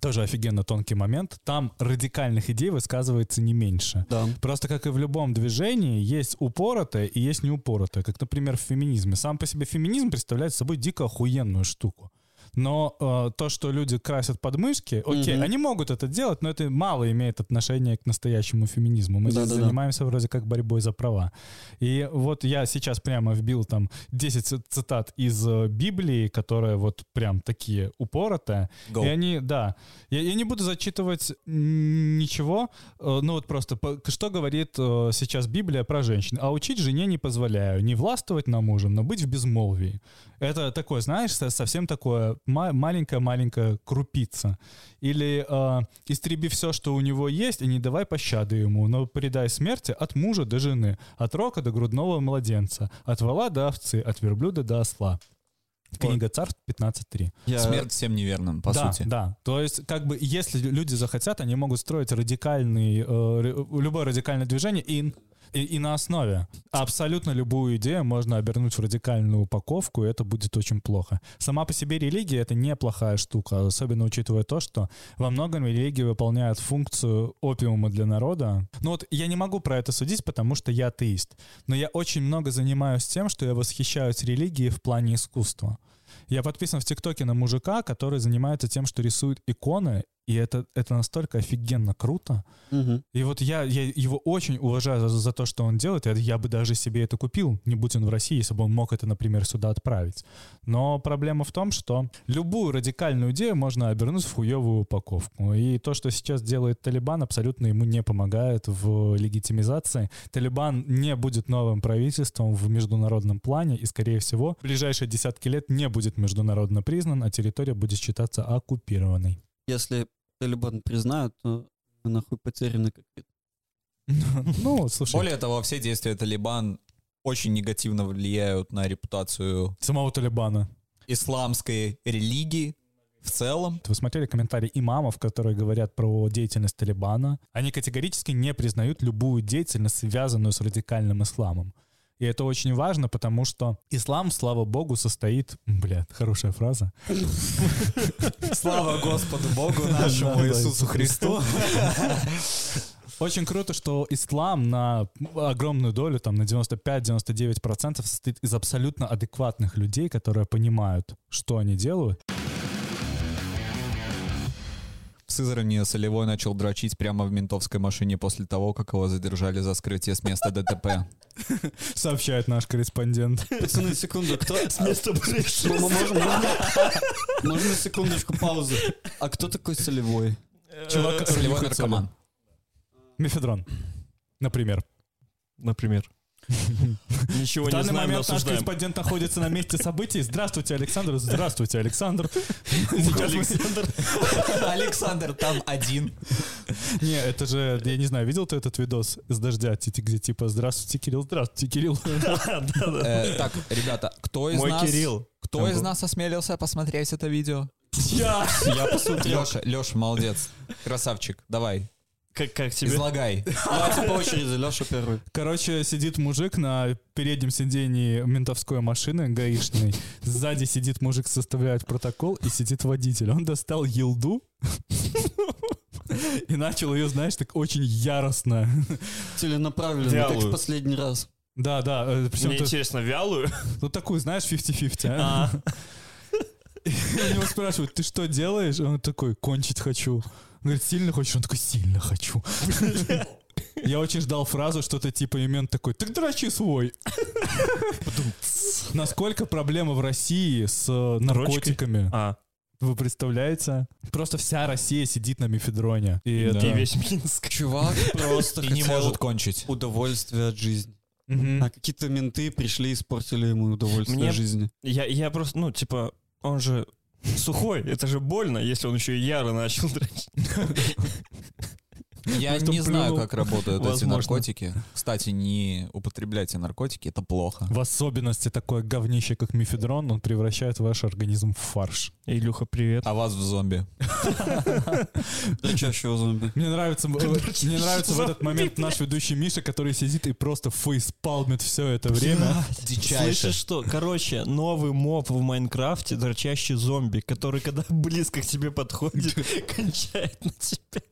[0.00, 4.06] тоже офигенно тонкий момент, там радикальных идей высказывается не меньше.
[4.08, 4.26] Да.
[4.40, 8.02] Просто как и в любом движении, есть упоротое и есть неупоротое.
[8.02, 9.16] Как, например, в феминизме.
[9.16, 12.10] Сам по себе феминизм представляет собой дико охуенную штуку.
[12.54, 15.42] Но э, то, что люди красят подмышки, окей, Мгм.
[15.42, 19.20] они могут это делать, но это мало имеет отношения к настоящему феминизму.
[19.20, 21.32] Мы здесь занимаемся вроде как борьбой за права.
[21.80, 27.02] И вот я сейчас прямо вбил там 10 ци- цитат из э, Библии, которые вот
[27.14, 28.68] прям такие упоротые.
[28.92, 29.02] Go.
[29.04, 29.74] И они, да.
[30.10, 32.68] Я, я не буду зачитывать ничего.
[33.00, 36.38] э, Ну вот просто, по- что говорит э, сейчас Библия про женщин.
[36.40, 37.82] А учить жене не позволяю.
[37.82, 40.00] Не властвовать на мужем, но быть в безмолвии.
[40.40, 44.58] Это такое, знаешь, со- совсем такое маленькая-маленькая крупица.
[45.00, 49.48] Или э, истреби все, что у него есть, и не давай пощады ему, но предай
[49.48, 54.20] смерти от мужа до жены, от рока до грудного младенца, от вала до овцы, от
[54.22, 55.18] верблюда до осла.
[55.98, 57.30] Книга Царств 15.3.
[57.46, 59.06] Я- Смерть всем неверным, по да, сути.
[59.06, 64.46] Да, то есть как бы если люди захотят, они могут строить радикальный, э, любое радикальное
[64.46, 65.14] движение и,
[65.52, 66.46] и, и на основе.
[66.70, 71.20] Абсолютно любую идею можно обернуть в радикальную упаковку, и это будет очень плохо.
[71.38, 74.88] Сама по себе религия— это неплохая штука, особенно учитывая то, что
[75.18, 78.68] во многом религия выполняет функцию опиума для народа.
[78.80, 81.36] Ну вот я не могу про это судить, потому что я атеист,
[81.66, 85.78] но я очень много занимаюсь тем, что я восхищаюсь религией в плане искусства.
[86.28, 90.94] Я подписан в ТикТоке на мужика, который занимается тем, что рисует иконы, и это, это
[90.94, 92.44] настолько офигенно круто.
[92.70, 93.02] Мгм.
[93.12, 96.06] И вот я, я его очень уважаю за, за то, что он делает.
[96.06, 98.72] Я, я бы даже себе это купил, не будь он в России, если бы он
[98.72, 100.24] мог это, например, сюда отправить.
[100.64, 105.54] Но проблема в том, что любую радикальную идею можно обернуть в хуевую упаковку.
[105.54, 110.08] И то, что сейчас делает Талибан, абсолютно ему не помогает в легитимизации.
[110.30, 115.68] Талибан не будет новым правительством в международном плане и, скорее всего, в ближайшие десятки лет
[115.68, 119.42] не будет международно признан, а территория будет считаться оккупированной.
[119.66, 120.06] Если
[120.40, 121.66] Талибан признают, то
[122.04, 123.26] мы нахуй потеряны как вид.
[124.62, 126.78] Ну, слушай, Более того, все действия Талибан
[127.22, 130.68] очень негативно влияют на репутацию самого Талибана.
[131.06, 132.74] исламской религии
[133.20, 133.80] в целом.
[133.86, 137.38] Вы смотрели комментарии имамов, которые говорят про деятельность Талибана?
[137.52, 141.72] Они категорически не признают любую деятельность, связанную с радикальным исламом.
[142.22, 145.56] И это очень важно, потому что ислам, слава богу, состоит...
[145.66, 146.92] Бля, хорошая фраза.
[148.52, 150.46] Слава Господу Богу нашему.
[150.46, 151.42] Иисусу Христу.
[153.18, 160.08] Очень круто, что ислам на огромную долю, там на 95-99% состоит из абсолютно адекватных людей,
[160.08, 162.20] которые понимают, что они делают.
[165.32, 169.72] В Сызрани Солевой начал дрочить прямо в ментовской машине после того, как его задержали за
[169.72, 171.06] скрытие с места ДТП.
[171.94, 173.48] Сообщает наш корреспондент.
[173.48, 174.56] Пацаны, секунду, кто...
[174.56, 175.76] С места происшествия.
[175.76, 178.76] М- Можно, секундочку паузы.
[179.20, 180.36] А кто такой солевой?
[180.90, 182.10] Чувак, который Солевой наркоман.
[183.16, 183.64] Мефедрон,
[184.38, 184.84] например.
[185.56, 186.10] Например.
[186.48, 190.22] Ничего В не данный знаем, но момент наш корреспондент находится на месте событий.
[190.22, 191.16] Здравствуйте, Александр.
[191.18, 192.28] Здравствуйте, Александр.
[192.64, 196.12] Сейчас мы- Александр там один.
[197.00, 200.98] Не, это же, я не знаю, видел ты этот видос с дождя, где типа «Здравствуйте,
[200.98, 201.98] Кирилл, здравствуйте, Кирилл».
[203.04, 204.82] Э, Так, ребята, кто из Мой нас...
[204.82, 205.28] Кирилл.
[205.40, 207.68] Кто из нас осмелился посмотреть это видео?
[207.92, 208.46] Я!
[208.66, 209.40] Я посмотрел.
[209.40, 210.48] Леша, Леша, молодец.
[210.84, 211.42] Красавчик.
[211.48, 211.90] Давай,
[212.34, 212.90] Как, как тебе?
[212.90, 213.44] излагай.
[213.66, 215.20] Давайте по очереди, Леша первый.
[215.32, 219.94] Короче, сидит мужик на переднем сидении ментовской машины гаишной.
[220.22, 223.30] Сзади сидит мужик, составляет протокол, и сидит водитель.
[223.30, 224.42] Он достал елду
[226.48, 228.68] и начал ее, знаешь, так очень яростно.
[229.36, 230.48] Целенаправленно, как Вялую.
[230.48, 231.28] в последний раз.
[231.54, 233.48] Да, да, э, Мне интересно, вялую?
[233.82, 235.50] ну такую, знаешь, 50-50, а?
[236.84, 236.90] И
[237.30, 238.80] у него спрашивают, ты что делаешь?
[238.80, 240.22] Он такой, кончить хочу.
[240.64, 241.34] Он говорит, сильно хочешь?
[241.36, 242.42] Он такой, сильно хочу.
[243.84, 246.92] Я очень ждал фразу, что-то типа, и мент такой, так дрочи свой.
[248.94, 252.08] Насколько проблема в России с э, наркотиками?
[252.12, 252.36] а,
[252.80, 253.86] Вы представляете?
[254.10, 256.20] Просто вся Россия сидит на мефедроне.
[256.24, 256.58] И Да.
[256.58, 256.66] это...
[256.68, 257.48] и весь Минск.
[257.48, 259.64] Чувак просто И не хотел может кончить.
[259.68, 260.94] удовольствие от жизни.
[261.28, 261.62] Мгм.
[261.62, 264.70] А какие-то менты пришли и испортили ему удовольствие Мне- от жизни.
[264.82, 266.86] Я, я просто, ну, типа, он же
[267.36, 270.28] сухой, это же больно, если он еще и яро начал дрочить.
[272.38, 274.74] Я не знаю, как работают эти наркотики.
[274.94, 277.66] Кстати, не употребляйте наркотики, это плохо.
[277.70, 282.12] В особенности такое говнище, как мефедрон, он превращает ваш организм в фарш.
[282.26, 283.06] Илюха, привет.
[283.06, 283.84] А вас в зомби.
[285.62, 286.52] Дрочащего зомби.
[286.54, 290.70] Мне нравится, э, мне нравится в этот момент наш ведущий Миша, который сидит и просто
[290.70, 292.64] фейспалмит все это время.
[292.84, 293.40] Дичайше.
[293.40, 293.82] Слышишь что?
[293.82, 299.34] Короче, новый моб в Майнкрафте, дрочащий зомби, который, когда близко к тебе подходит,
[299.76, 301.02] кончает на тебя.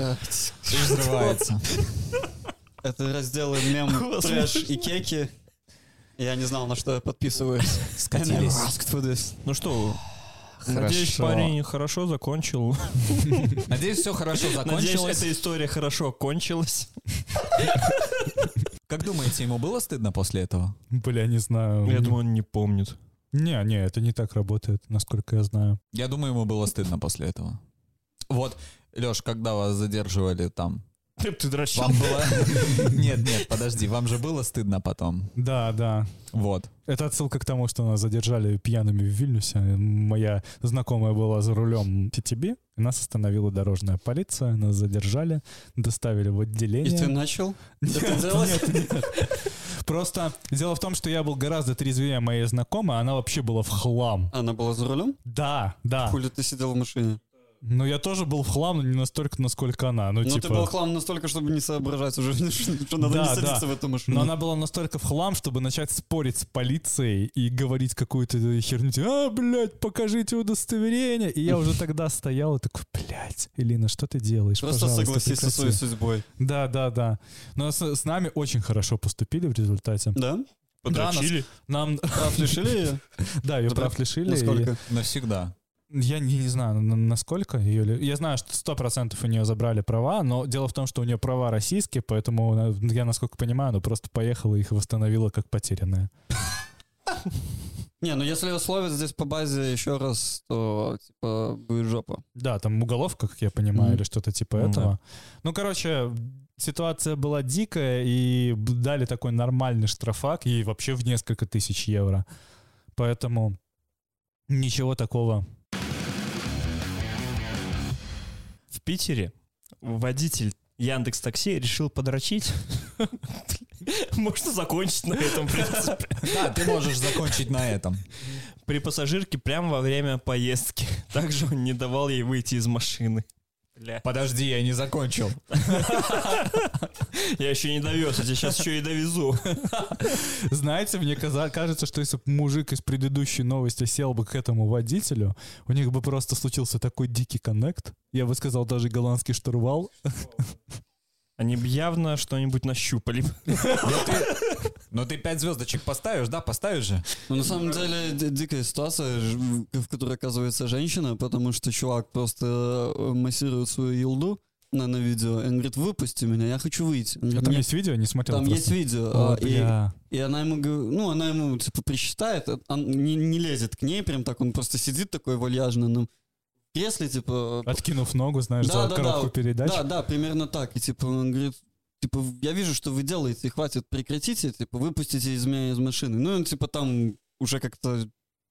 [0.00, 1.60] И взрывается.
[2.82, 5.30] Это разделы мем, трэш и кеки.
[6.16, 7.78] Я не знал, на что я подписываюсь.
[7.96, 9.34] Скатились.
[9.44, 9.94] Ну что,
[10.66, 11.22] надеюсь, Хорошо.
[11.22, 12.76] парень хорошо закончил.
[13.68, 15.18] Надеюсь, все хорошо Надеюсь, закончилось.
[15.18, 16.90] эта история хорошо кончилась.
[18.86, 20.74] Как думаете, ему было стыдно после этого?
[20.90, 21.86] Бля, не знаю.
[21.90, 22.96] Я думаю, он не помнит.
[23.32, 25.78] Не, не, это не так работает, насколько я знаю.
[25.92, 27.60] Я думаю, ему было стыдно после этого.
[28.28, 28.56] Вот,
[28.94, 30.82] Леш, когда вас задерживали там,
[31.38, 31.82] Ты дрочил.
[31.82, 32.90] вам было...
[32.92, 35.30] Нет, нет, подожди, вам же было стыдно потом?
[35.36, 36.06] Да, да.
[36.32, 36.70] Вот.
[36.86, 39.58] Это отсылка к тому, что нас задержали пьяными в Вильнюсе.
[39.58, 45.42] Моя знакомая была за рулем и нас остановила дорожная полиция, нас задержали,
[45.76, 46.98] доставили в И отделение.
[46.98, 47.54] ты начал?
[47.82, 49.04] Нет.
[49.86, 53.68] Просто дело в том, что я был гораздо трезвее моей знакомой, она вообще была в
[53.68, 54.30] хлам.
[54.32, 55.16] Она была за рулем?
[55.24, 56.08] Да, да.
[56.08, 57.18] Хули ты сидел в машине?
[57.62, 60.10] Но я тоже был в хлам, но не настолько, насколько она.
[60.12, 60.40] Ну, Ну, типа...
[60.40, 63.66] ты был хлам настолько, чтобы не соображать уже, что надо Да, не садиться да.
[63.66, 64.16] в эту машину.
[64.16, 68.90] Но она была настолько в хлам, чтобы начать спорить с полицией и говорить какую-то херню,
[68.90, 71.30] типа, а, блядь, покажите удостоверение.
[71.30, 74.60] И я уже тогда стоял и такой, блядь, Элина, что ты делаешь?
[74.60, 75.90] Просто Пожалуйста, согласись со своей прекрати».
[75.90, 76.22] судьбой.
[76.38, 77.18] Да, да, да.
[77.56, 80.12] Но с, с нами очень хорошо поступили в результате.
[80.14, 80.38] Да?
[80.82, 81.44] Подрочили?
[81.68, 83.00] Нам, Прав лишили ее?
[83.44, 84.30] да, ее Да, прав лишили.
[84.30, 84.78] Насколько?
[84.88, 85.54] Навсегда.
[85.92, 87.98] Я не, не знаю, на- насколько ее...
[88.04, 91.04] Я знаю, что сто процентов у нее забрали права, но дело в том, что у
[91.04, 96.08] нее права российские, поэтому я, насколько понимаю, она просто поехала и их восстановила как потерянные.
[98.02, 102.22] Не, ну если условят здесь по базе еще раз, то типа будет жопа.
[102.34, 105.00] Да, там уголовка, как я понимаю, или что-то типа Ну этого.
[105.42, 106.10] Ну, короче,
[106.56, 112.24] ситуация была дикая, и дали такой нормальный штрафак, ей вообще в несколько тысяч евро.
[112.94, 113.58] Поэтому
[114.48, 115.44] ничего такого.
[118.80, 119.30] В Питере
[119.82, 122.50] водитель Яндекс Такси решил подрочить.
[124.16, 126.08] Можно закончить на этом, в принципе.
[126.34, 127.94] Да, ты можешь закончить на этом.
[128.64, 130.86] При пассажирке прямо во время поездки.
[131.12, 133.26] Также он не давал ей выйти из машины.
[133.80, 134.00] Бля.
[134.04, 135.30] Подожди, я не закончил.
[137.38, 139.36] Я еще не довез, я тебя сейчас еще и довезу.
[140.50, 145.36] Знаете, мне кажется, что если бы мужик из предыдущей новости сел бы к этому водителю,
[145.66, 147.92] у них бы просто случился такой дикий коннект.
[148.12, 149.90] Я бы сказал, даже голландский штурвал.
[151.40, 153.24] Они бы явно что-нибудь нащупали.
[154.90, 156.42] Но ты пять звездочек поставишь, да?
[156.42, 157.02] Поставишь же?
[157.30, 159.18] Ну, на самом деле, ди- дикая ситуация,
[159.72, 164.38] в которой оказывается женщина, потому что чувак просто э, массирует свою елду
[164.70, 167.16] на, на видео, и он говорит, выпусти меня, я хочу выйти.
[167.22, 168.58] Он А говорит, там есть видео, не смотрел Там просто.
[168.74, 169.94] есть видео, О, а, и, бля.
[170.10, 174.02] и она ему, ну, она ему, типа, причитает, а он не, не лезет к ней
[174.02, 176.06] прям так, он просто сидит такой вальяжно на
[176.74, 177.62] кресле, типа...
[177.66, 179.30] Откинув ногу, знаешь, Да, за да, коробку да.
[179.30, 179.70] передач.
[179.70, 180.76] Да, да, примерно так.
[180.76, 181.54] И типа он говорит,
[182.00, 186.18] типа, я вижу, что вы делаете, хватит, прекратите, типа, выпустите из меня из машины.
[186.18, 188.08] Ну, он типа там уже как-то...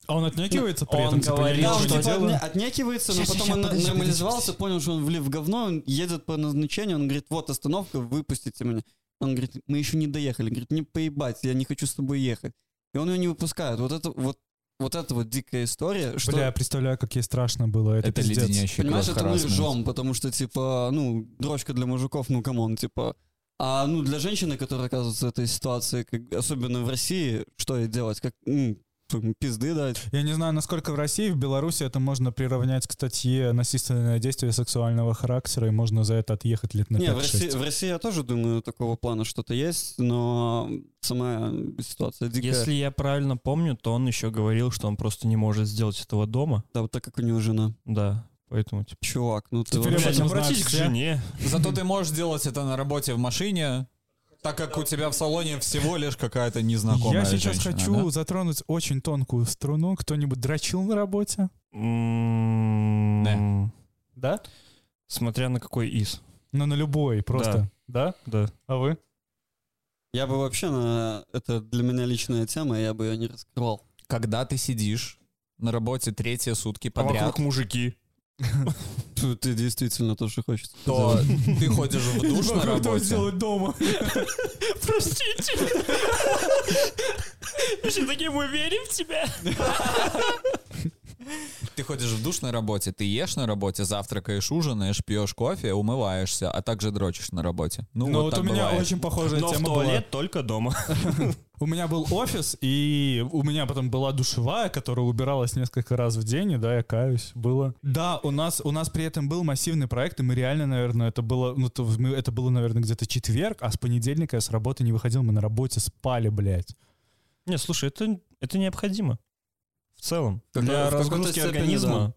[0.07, 1.21] А он отнекивается при он этом?
[1.21, 3.53] типа, я говорил, ничего Да, он что типа отне- отнекивается, но Ща, ща, потом ща,
[3.53, 4.59] он подожди, нормализовался, подожди.
[4.59, 8.63] понял, что он влив в говно, он едет по назначению, он говорит, вот остановка, выпустите
[8.65, 8.81] меня.
[9.21, 10.49] Он говорит, мы еще не доехали.
[10.49, 12.53] Говорит, не поебать, я не хочу с тобой ехать.
[12.93, 13.79] И он ее не выпускает.
[13.79, 14.37] Вот это вот,
[14.79, 16.31] вот это вот дикая история, что...
[16.31, 17.93] Бля, я представляю, как ей страшно было.
[17.93, 18.47] Это, Это пиздец.
[18.47, 22.77] леденящий Понимаешь, это мы ржем, потому что, типа, ну, дрочка для мужиков, ну, come on,
[22.77, 23.15] типа.
[23.59, 27.87] А, ну, для женщины, которая оказывается в этой ситуации, как- особенно в России, что ей
[27.87, 28.21] делать?
[28.21, 28.77] Как, м,
[29.39, 30.01] пизды дать?
[30.11, 34.51] Я не знаю, насколько в России, в Беларуси это можно приравнять к статье «Насильственное действие
[34.51, 37.19] сексуального характера», и можно за это отъехать лет на Не, в 5-6.
[37.19, 40.69] России, в России я тоже думаю, такого плана что-то есть, но
[41.01, 42.47] сама ситуация дикая.
[42.49, 46.27] Если я правильно помню, то он еще говорил, что он просто не может сделать этого
[46.27, 46.63] дома.
[46.73, 47.73] Да, вот так как у него жена.
[47.85, 48.97] Да, поэтому типа...
[49.03, 51.21] Чувак, ну ты Теперь вообще- обратись знают к жене.
[51.45, 53.87] Зато ты можешь делать это на работе в машине,
[54.41, 58.11] так как у тебя в салоне всего лишь какая-то незнакомая Я сейчас женщина, хочу да?
[58.11, 59.95] затронуть очень тонкую струну.
[59.95, 61.49] Кто-нибудь дрочил на работе?
[61.73, 63.71] М,
[64.15, 64.41] Да?
[65.07, 66.21] Смотря на какой из.
[66.51, 67.69] Ну, на любой просто.
[67.87, 68.13] Да?
[68.25, 68.49] Да.
[68.67, 68.97] А вы?
[70.13, 71.23] Я бы вообще на...
[71.33, 73.85] Это для меня личная тема, я бы ее не раскрывал.
[74.07, 75.19] Когда ты сидишь
[75.57, 77.95] на работе третьи сутки А подряд, вокруг мужики.
[79.15, 80.71] Ты, действительно то, что хочется.
[80.85, 81.19] то
[81.59, 83.31] ты ходишь в душ на работе.
[83.31, 83.75] дома.
[84.81, 85.53] Простите.
[87.89, 89.25] Все такие, мы верим в тебя.
[91.75, 96.49] Ты ходишь в душ на работе, ты ешь на работе, завтракаешь, ужинаешь, пьешь кофе, умываешься,
[96.51, 97.85] а также дрочишь на работе.
[97.93, 98.81] Ну, Ну, вот вот так у меня бывает.
[98.81, 99.83] очень похожая Но в тема была.
[99.83, 100.75] туалет только дома.
[101.61, 106.23] У меня был офис, и у меня потом была душевая, которая убиралась несколько раз в
[106.23, 107.75] день, и да, я каюсь, было.
[107.81, 111.21] Да, у нас, у нас при этом был массивный проект, и мы реально, наверное, это
[111.21, 114.93] было, ну, то это было, наверное, где-то четверг, а с понедельника я с работы не
[114.93, 116.77] выходил, мы на работе спали, блядь.
[117.45, 119.19] Не, слушай, это, это необходимо.
[119.99, 120.41] В целом.
[120.53, 122.13] В Для какой-то разгрузки степени, организма.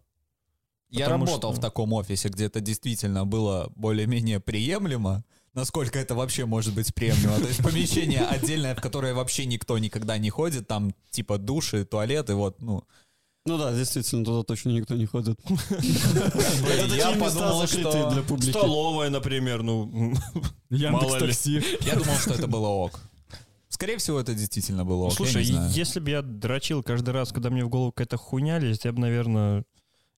[0.88, 5.24] Я Потому работал что- в таком офисе, где это действительно было более-менее приемлемо.
[5.54, 7.38] Насколько это вообще может быть приемлемо?
[7.38, 12.34] То есть помещение отдельное, в которое вообще никто никогда не ходит, там типа души, туалеты,
[12.34, 12.84] вот, ну.
[13.44, 15.40] Ну да, действительно, туда точно никто не ходит.
[16.96, 18.10] Я подумал, что...
[18.10, 18.50] для публики.
[18.50, 20.14] Столовая, например, ну...
[20.70, 21.62] Яндекс такси.
[21.80, 23.00] Я думал, что это было ок.
[23.72, 27.70] Скорее всего, это действительно было Слушай, если бы я дрочил каждый раз, когда мне в
[27.70, 29.64] голову какая-то хуйня лезет, я бы, наверное,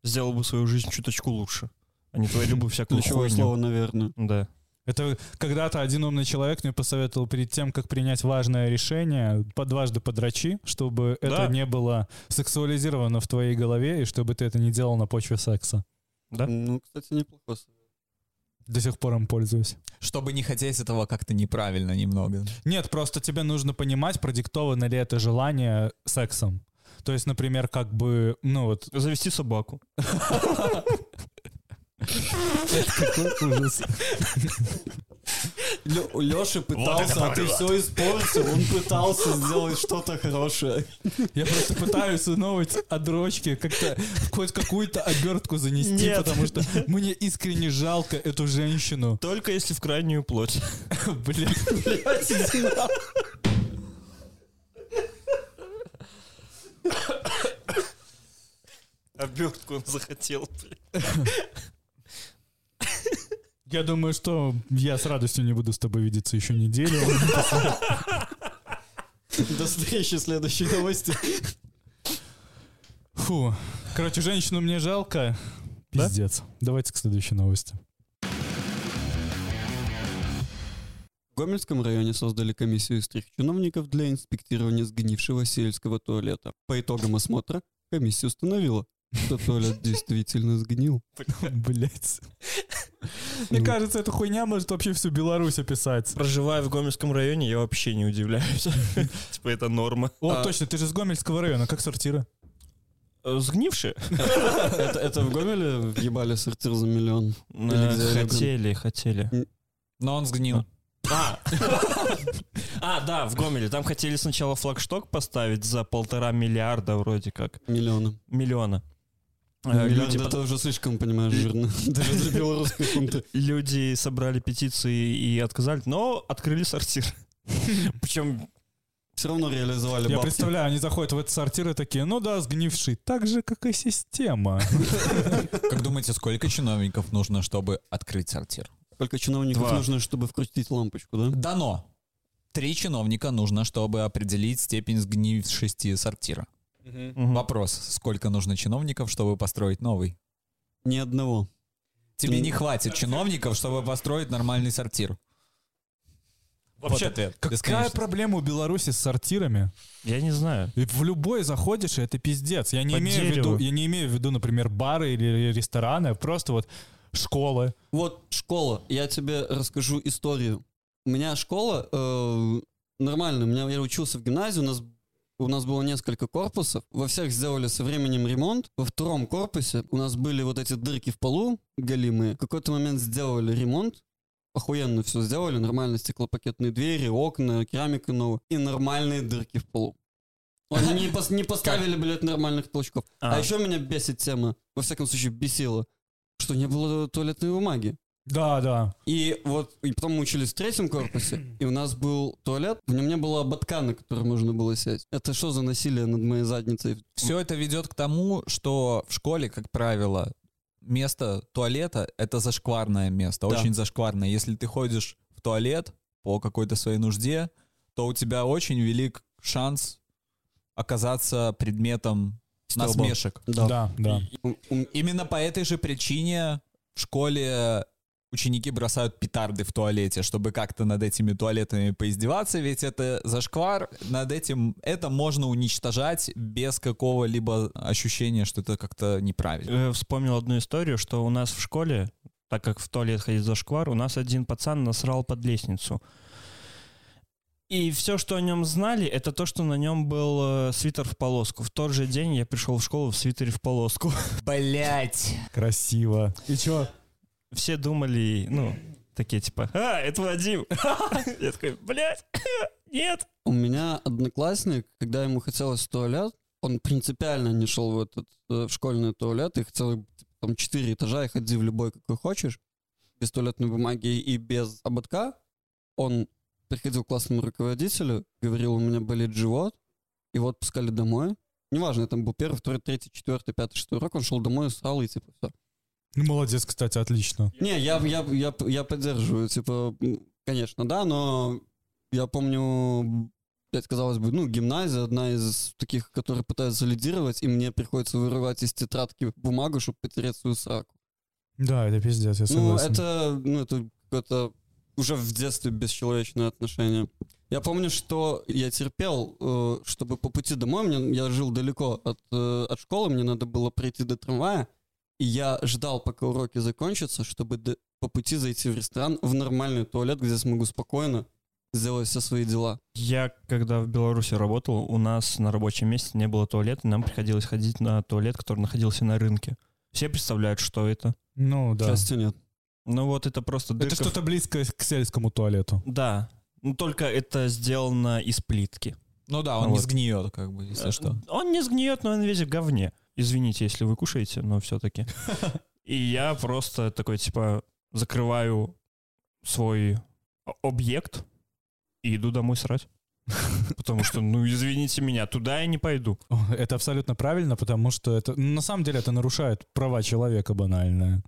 [0.02, 1.70] сделал бы свою жизнь чуточку лучше.
[2.10, 3.44] А не творил бы всякую Ключевое хуйню.
[3.44, 4.12] слово, наверное.
[4.16, 4.48] Да.
[4.86, 10.00] Это когда-то один умный человек мне посоветовал перед тем, как принять важное решение, по дважды
[10.00, 11.28] подрачи, чтобы Да.
[11.28, 15.36] это не было сексуализировано в твоей голове, и чтобы ты это не делал на почве
[15.36, 15.84] секса.
[16.32, 16.48] Да?
[16.48, 17.60] Ну, кстати, неплохо.
[18.66, 19.76] До сих пор им пользуюсь.
[20.00, 22.44] Чтобы не хотеть этого как-то неправильно немного.
[22.64, 26.64] Нет, просто тебе нужно понимать, продиктовано ли это желание сексом.
[27.04, 28.88] То есть, например, как бы, ну вот...
[28.92, 29.80] Завести собаку.
[31.98, 33.82] Какой ужас.
[35.84, 38.46] Леша пытался, а ты все испортил.
[38.52, 40.84] Он пытался сделать что-то хорошее.
[41.34, 43.96] Я просто пытаюсь новость отдрочки как-то
[44.32, 46.18] хоть какую-то обертку занести, Нет.
[46.18, 49.18] потому что мне искренне жалко эту женщину.
[49.18, 50.60] Только если в крайнюю плоть.
[51.26, 51.48] Блин.
[59.16, 60.48] Обертку он захотел,
[63.74, 66.96] Я думаю, что я с радостью не буду с тобой видеться еще неделю.
[69.58, 71.12] До встречи в следующей новости.
[73.14, 73.52] Фу.
[73.96, 75.36] Короче, женщину мне жалко.
[75.90, 76.04] Да?
[76.04, 76.44] Пиздец.
[76.60, 77.74] Давайте к следующей новости.
[81.32, 86.52] В Гомельском районе создали комиссию из трех чиновников для инспектирования сгнившего сельского туалета.
[86.68, 87.60] По итогам осмотра
[87.90, 91.02] комиссия установила, что туалет действительно сгнил.
[91.42, 92.20] Блять.
[93.50, 96.12] Мне кажется, эта хуйня может вообще всю Беларусь описать.
[96.14, 98.68] Проживая в Гомельском районе, я вообще не удивляюсь.
[99.32, 100.10] Типа это норма.
[100.20, 102.26] О, А- точно, ты же с Гомельского района, как сортира?
[103.24, 103.94] Э, Сгнившие?
[104.10, 107.34] Это, в Гомеле въебали сортир за миллион?
[108.12, 109.30] Хотели, хотели.
[109.98, 110.64] Но он сгнил.
[111.10, 111.38] А.
[112.80, 113.68] а, да, в Гомеле.
[113.68, 117.60] Там хотели сначала флагшток поставить за полтора миллиарда вроде как.
[117.68, 118.18] Миллиона.
[118.28, 118.82] Миллиона.
[119.64, 121.70] Э, Миллиард Люди, это уже слишком, понимаешь, жирно.
[121.86, 123.24] Даже для белорусской фунты.
[123.32, 127.04] люди собрали петиции и отказали, но открыли сортир.
[128.00, 128.48] Причем
[129.14, 130.22] Все равно реализовали Я бабки.
[130.26, 133.72] представляю, они заходят в этот сортир и такие, ну да, сгнивший, так же, как и
[133.72, 134.60] система.
[135.70, 138.70] Как думаете, сколько чиновников нужно, чтобы открыть сортир?
[138.94, 139.72] Сколько чиновников Два.
[139.76, 141.30] нужно, чтобы вкрутить лампочку, да?
[141.30, 141.86] Дано.
[142.52, 146.46] Три чиновника нужно, чтобы определить степень сгнившести сортира.
[146.84, 147.34] Мгм.
[147.34, 150.18] Вопрос, сколько нужно чиновников, чтобы построить новый?
[150.84, 151.48] Ни одного.
[152.16, 155.18] Тебе не хватит чиновников, чтобы построить нормальный сортир.
[156.78, 157.36] Вообще, вот ответ.
[157.40, 157.94] Какая Бесконечность.
[157.94, 159.72] проблема у Беларуси с сортирами?
[160.04, 160.70] я не знаю.
[160.76, 162.74] И в любой заходишь, и это пиздец.
[162.74, 166.14] Я не, имею в виду, я не имею в виду, например, бары или рестораны, а
[166.14, 166.68] просто вот
[167.12, 167.74] школы.
[167.90, 168.82] Вот школа.
[168.88, 170.62] Я тебе расскажу историю.
[171.06, 172.60] У меня школа э,
[172.98, 173.44] нормальная.
[173.44, 174.60] У меня я учился в гимназии.
[174.60, 174.82] У нас
[175.38, 176.84] у нас было несколько корпусов.
[176.90, 178.70] Во всех сделали со временем ремонт.
[178.76, 182.34] Во втором корпусе у нас были вот эти дырки в полу голимые.
[182.34, 184.02] В какой-то момент сделали ремонт.
[184.54, 185.58] Охуенно все сделали.
[185.58, 188.40] Нормальные стеклопакетные двери, окна, керамика новая.
[188.48, 189.96] И нормальные дырки в полу.
[190.70, 193.04] Они не, пос- не поставили, блядь, нормальных толчков.
[193.20, 193.34] А.
[193.34, 193.38] А.
[193.38, 195.84] еще меня бесит тема, во всяком случае бесила,
[196.38, 197.96] что не было туалетной бумаги.
[198.26, 198.94] Да, да.
[199.06, 202.94] И вот, и потом мы учились в третьем корпусе, и у нас был туалет, в
[202.94, 205.06] нем не было ободка, на который можно было сесть.
[205.10, 207.04] Это что за насилие над моей задницей?
[207.16, 210.32] Все это ведет к тому, что в школе, как правило,
[210.80, 213.58] место туалета— это зашкварное место, Да.
[213.58, 214.28] очень зашкварное.
[214.28, 217.50] Если ты ходишь в туалет по какой-то своей нужде,
[217.94, 220.00] то у тебя очень велик шанс
[220.74, 222.86] оказаться предметом Стёба.
[222.86, 223.42] насмешек.
[223.46, 224.20] Да, да.
[224.42, 226.60] У- у- Именно по этой же причине
[226.94, 227.84] в школе
[228.34, 234.32] ученики бросают петарды в туалете, чтобы как-то над этими туалетами поиздеваться, ведь это зашквар, над
[234.32, 239.88] этим это можно уничтожать без какого-либо ощущения, что это как-то неправильно.
[239.88, 242.10] Э, Вспомнил одну историю, что у нас в школе,
[242.48, 246.02] так как в туалет ходит зашквар, у нас один пацан насрал под лестницу.
[247.70, 251.16] И все, что о нем знали, это то, что на нем был э, свитер в
[251.16, 251.62] полоску.
[251.62, 254.12] В тот же день я пришел в школу в свитере в полоску.
[254.44, 255.34] Блять.
[255.52, 256.34] Красиво.
[256.46, 256.86] И чё?
[257.54, 258.74] Все думали, ну,
[259.14, 260.66] такие типа, а, это Вадим.
[261.40, 262.24] Я такой, блядь,
[262.90, 263.26] нет.
[263.44, 268.66] У меня одноклассник, когда ему хотелось в туалет, он принципиально не шел в этот э,
[268.66, 272.58] в школьный туалет и хотел типа, там четыре этажа и ходи в любой, какой хочешь,
[273.20, 275.34] без туалетной бумаги и без ободка.
[275.96, 276.26] Он
[276.68, 279.76] приходил к классному руководителю, говорил, у меня болит живот,
[280.32, 281.34] его отпускали домой.
[281.70, 285.08] Неважно, там был первый, второй, третий, четвертый, пятый, шестой урок, он шел домой, срал и
[285.08, 285.50] типа все.
[286.16, 287.52] Ну, молодец, кстати, отлично.
[287.60, 289.94] Не, я, я, я, я поддерживаю, типа,
[290.46, 291.60] конечно, да, но
[292.12, 293.30] я помню,
[293.72, 298.62] блядь, казалось бы, ну, гимназия одна из таких, которые пытаются лидировать, и мне приходится вырывать
[298.62, 300.94] из тетрадки бумагу, чтобы потерять свою сраку.
[301.58, 302.92] Да, это пиздец, я Ну, согласен.
[302.92, 304.52] это, ну, это какое-то
[304.96, 307.08] уже в детстве бесчеловечное отношение.
[307.50, 312.18] Я помню, что я терпел, э, чтобы по пути домой, мне, я жил далеко от,
[312.32, 314.66] э, от школы, мне надо было пройти до трамвая,
[315.18, 319.84] и я ждал, пока уроки закончатся, чтобы до- по пути зайти в ресторан, в нормальный
[319.84, 321.26] туалет, где я смогу спокойно
[321.72, 322.78] сделать все свои дела.
[322.94, 327.02] Я, когда в Беларуси работал, у нас на рабочем месте не было туалета, и нам
[327.02, 329.56] приходилось ходить на туалет, который находился на рынке.
[329.92, 331.14] Все представляют, что это.
[331.34, 331.86] Ну, К да.
[331.88, 332.36] счастью, нет.
[332.86, 333.96] Ну вот это просто Это дырка.
[333.96, 335.82] в- что-то близкое к сельскому туалету.
[335.86, 336.28] Да.
[336.62, 338.96] Ну только это сделано из плитки.
[339.28, 339.82] Ну да, он не Вот.
[339.82, 341.16] сгниет, как бы, если что.
[341.28, 342.92] Он не сгниет, но он весь в говне.
[343.16, 345.06] Извините, если вы кушаете, но все-таки.
[345.84, 347.62] И я просто такой, типа,
[347.92, 348.76] закрываю
[349.44, 349.98] свой
[350.62, 351.24] объект
[352.02, 352.88] и иду домой срать.
[353.76, 356.18] Потому что, ну, извините меня, туда я не пойду.
[356.50, 361.22] Это абсолютно правильно, потому что это ну, на самом деле это нарушает права человека банально.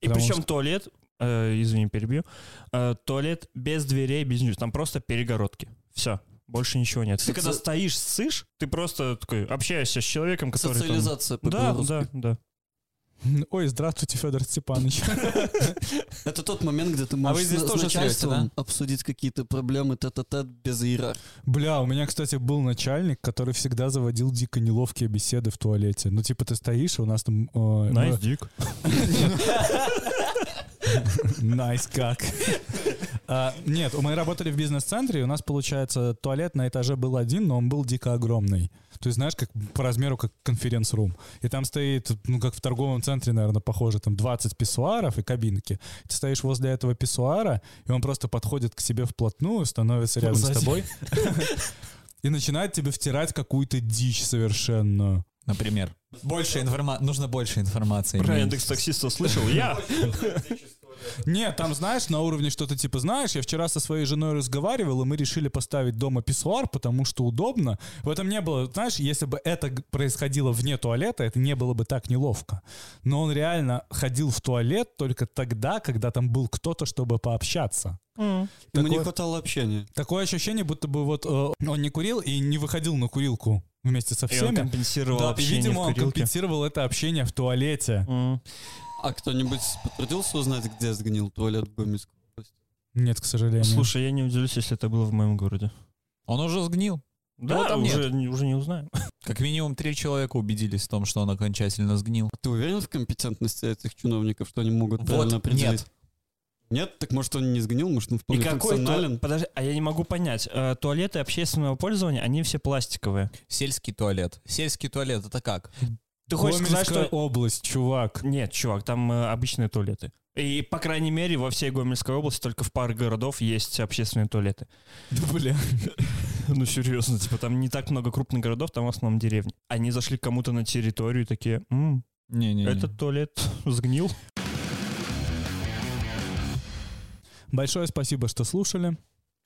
[0.00, 0.88] И причем что- туалет,
[1.20, 2.24] э, извини, перебью,
[2.72, 5.68] э, туалет без дверей, без ничего, там просто перегородки.
[5.94, 7.18] Все, больше ничего нет.
[7.20, 11.50] Ты Соци- когда стоишь, сышь, ты просто такой общаешься с человеком, который там- Социализация Да,
[11.50, 12.08] по-белорусски.
[12.12, 12.38] да, да.
[13.50, 15.00] Ой, здравствуйте, Федор Степанович.
[16.24, 21.20] Это тот момент, где ты вы можешь с, начальством обсудить какие-то проблемы тет-а-тет без иерархии.
[21.46, 26.10] Бля, у меня, кстати, был начальник, который всегда заводил дико неловкие беседы в туалете.
[26.10, 27.48] Ну, типа, ты стоишь, и у нас там...
[27.54, 28.50] э, Nice мы- dick.
[31.38, 32.18] Nice cock.
[33.28, 37.48] А, Нет, мы работали в бизнес-центре, и у нас, получается, туалет на этаже был один,
[37.48, 38.70] но он был дико огромный.
[39.00, 41.16] То есть, знаешь, как по размеру, как conference room.
[41.42, 45.80] И там стоит, ну, как в торговом центре, наверное, похоже, там 20 писсуаров и кабинки.
[46.08, 50.40] Ты стоишь возле этого писсуара, и он просто подходит к себе вплотную, становится рядом с
[50.40, 50.60] Сзади.
[50.60, 50.84] тобой
[52.22, 55.24] и начинает тебе втирать какую-то дичь совершенно.
[55.46, 55.94] Например.
[56.24, 57.04] Больше информации.
[57.04, 58.18] Нужно больше информации.
[58.18, 59.46] Про индекс таксиста слышал?
[59.48, 59.78] Я.
[61.26, 65.04] Нет, там, знаешь, на уровне что-то типа, знаешь, я вчера со своей женой разговаривал, и
[65.04, 67.78] мы решили поставить дома писсуар, потому что удобно.
[68.02, 71.84] В этом не было, знаешь, если бы это происходило вне туалета, это не было бы
[71.84, 72.62] так неловко.
[73.04, 77.98] Но он реально ходил в туалет только тогда, когда там был кто-то, чтобы пообщаться.
[78.16, 78.48] Ему
[78.88, 79.86] не хватало общения.
[79.94, 81.28] Такое ощущение, будто бы вот э,
[81.68, 84.56] он не курил и не выходил на курилку вместе со И он всеми.
[84.56, 88.04] компенсировал Да, и, общение видимо, в он компенсировал это общение в туалете.
[88.08, 88.40] М.
[89.06, 92.54] А кто-нибудь потрудился узнать, где сгнил туалет в Гомельской области?
[92.94, 93.64] Нет, к сожалению.
[93.64, 95.70] Слушай, я не удивлюсь, если это было в моем городе.
[96.26, 97.00] Он уже сгнил.
[97.38, 98.88] Да, там уже, не- уже не узнаем.
[99.24, 102.28] Как минимум три человека убедились в том, что он окончательно сгнил.
[102.32, 105.70] А ты уверен в компетентности этих чиновников, что они могут Вот, правильно определить?
[105.70, 105.86] нет.
[106.70, 106.98] Нет?
[106.98, 109.02] Так может он не сгнил, может он И вполне какой функционален?
[109.04, 109.20] туалет?
[109.20, 110.48] Подожди, а я не могу понять.
[110.52, 113.30] Э, Туалеты общественного пользования, они все пластиковые.
[113.46, 114.40] Сельский туалет.
[114.46, 115.70] Сельский туалет это как?
[116.28, 117.16] Ты хочешь сказать, Гомельская что...
[117.16, 118.22] область, чувак.
[118.24, 120.10] Нет, чувак, там э, обычные туалеты.
[120.34, 124.66] И, по крайней мере, во всей Гомельской области только в паре городов есть общественные туалеты.
[125.10, 125.56] Да, бля.
[126.48, 129.52] Ну, серьезно, типа, там не так много крупных городов, там в основном деревни.
[129.66, 132.64] Они зашли к кому-то на территорию и такие, «М, Не-не.
[132.66, 134.08] этот туалет сгнил.
[137.50, 138.96] Большое спасибо, что слушали.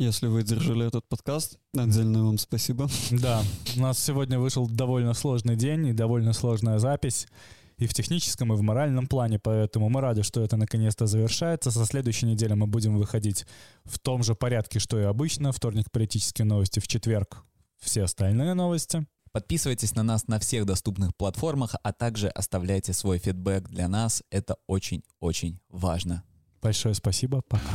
[0.00, 2.88] Если вы держали этот подкаст, отдельное вам спасибо.
[3.10, 3.42] Да,
[3.76, 7.28] у нас сегодня вышел довольно сложный день и довольно сложная запись
[7.76, 11.70] и в техническом, и в моральном плане, поэтому мы рады, что это наконец-то завершается.
[11.70, 13.44] Со следующей недели мы будем выходить
[13.84, 15.52] в том же порядке, что и обычно.
[15.52, 17.44] Вторник политические новости, в четверг
[17.78, 19.06] все остальные новости.
[19.32, 24.22] Подписывайтесь на нас на всех доступных платформах, а также оставляйте свой фидбэк для нас.
[24.30, 26.24] Это очень-очень важно.
[26.62, 27.68] Большое спасибо, пока.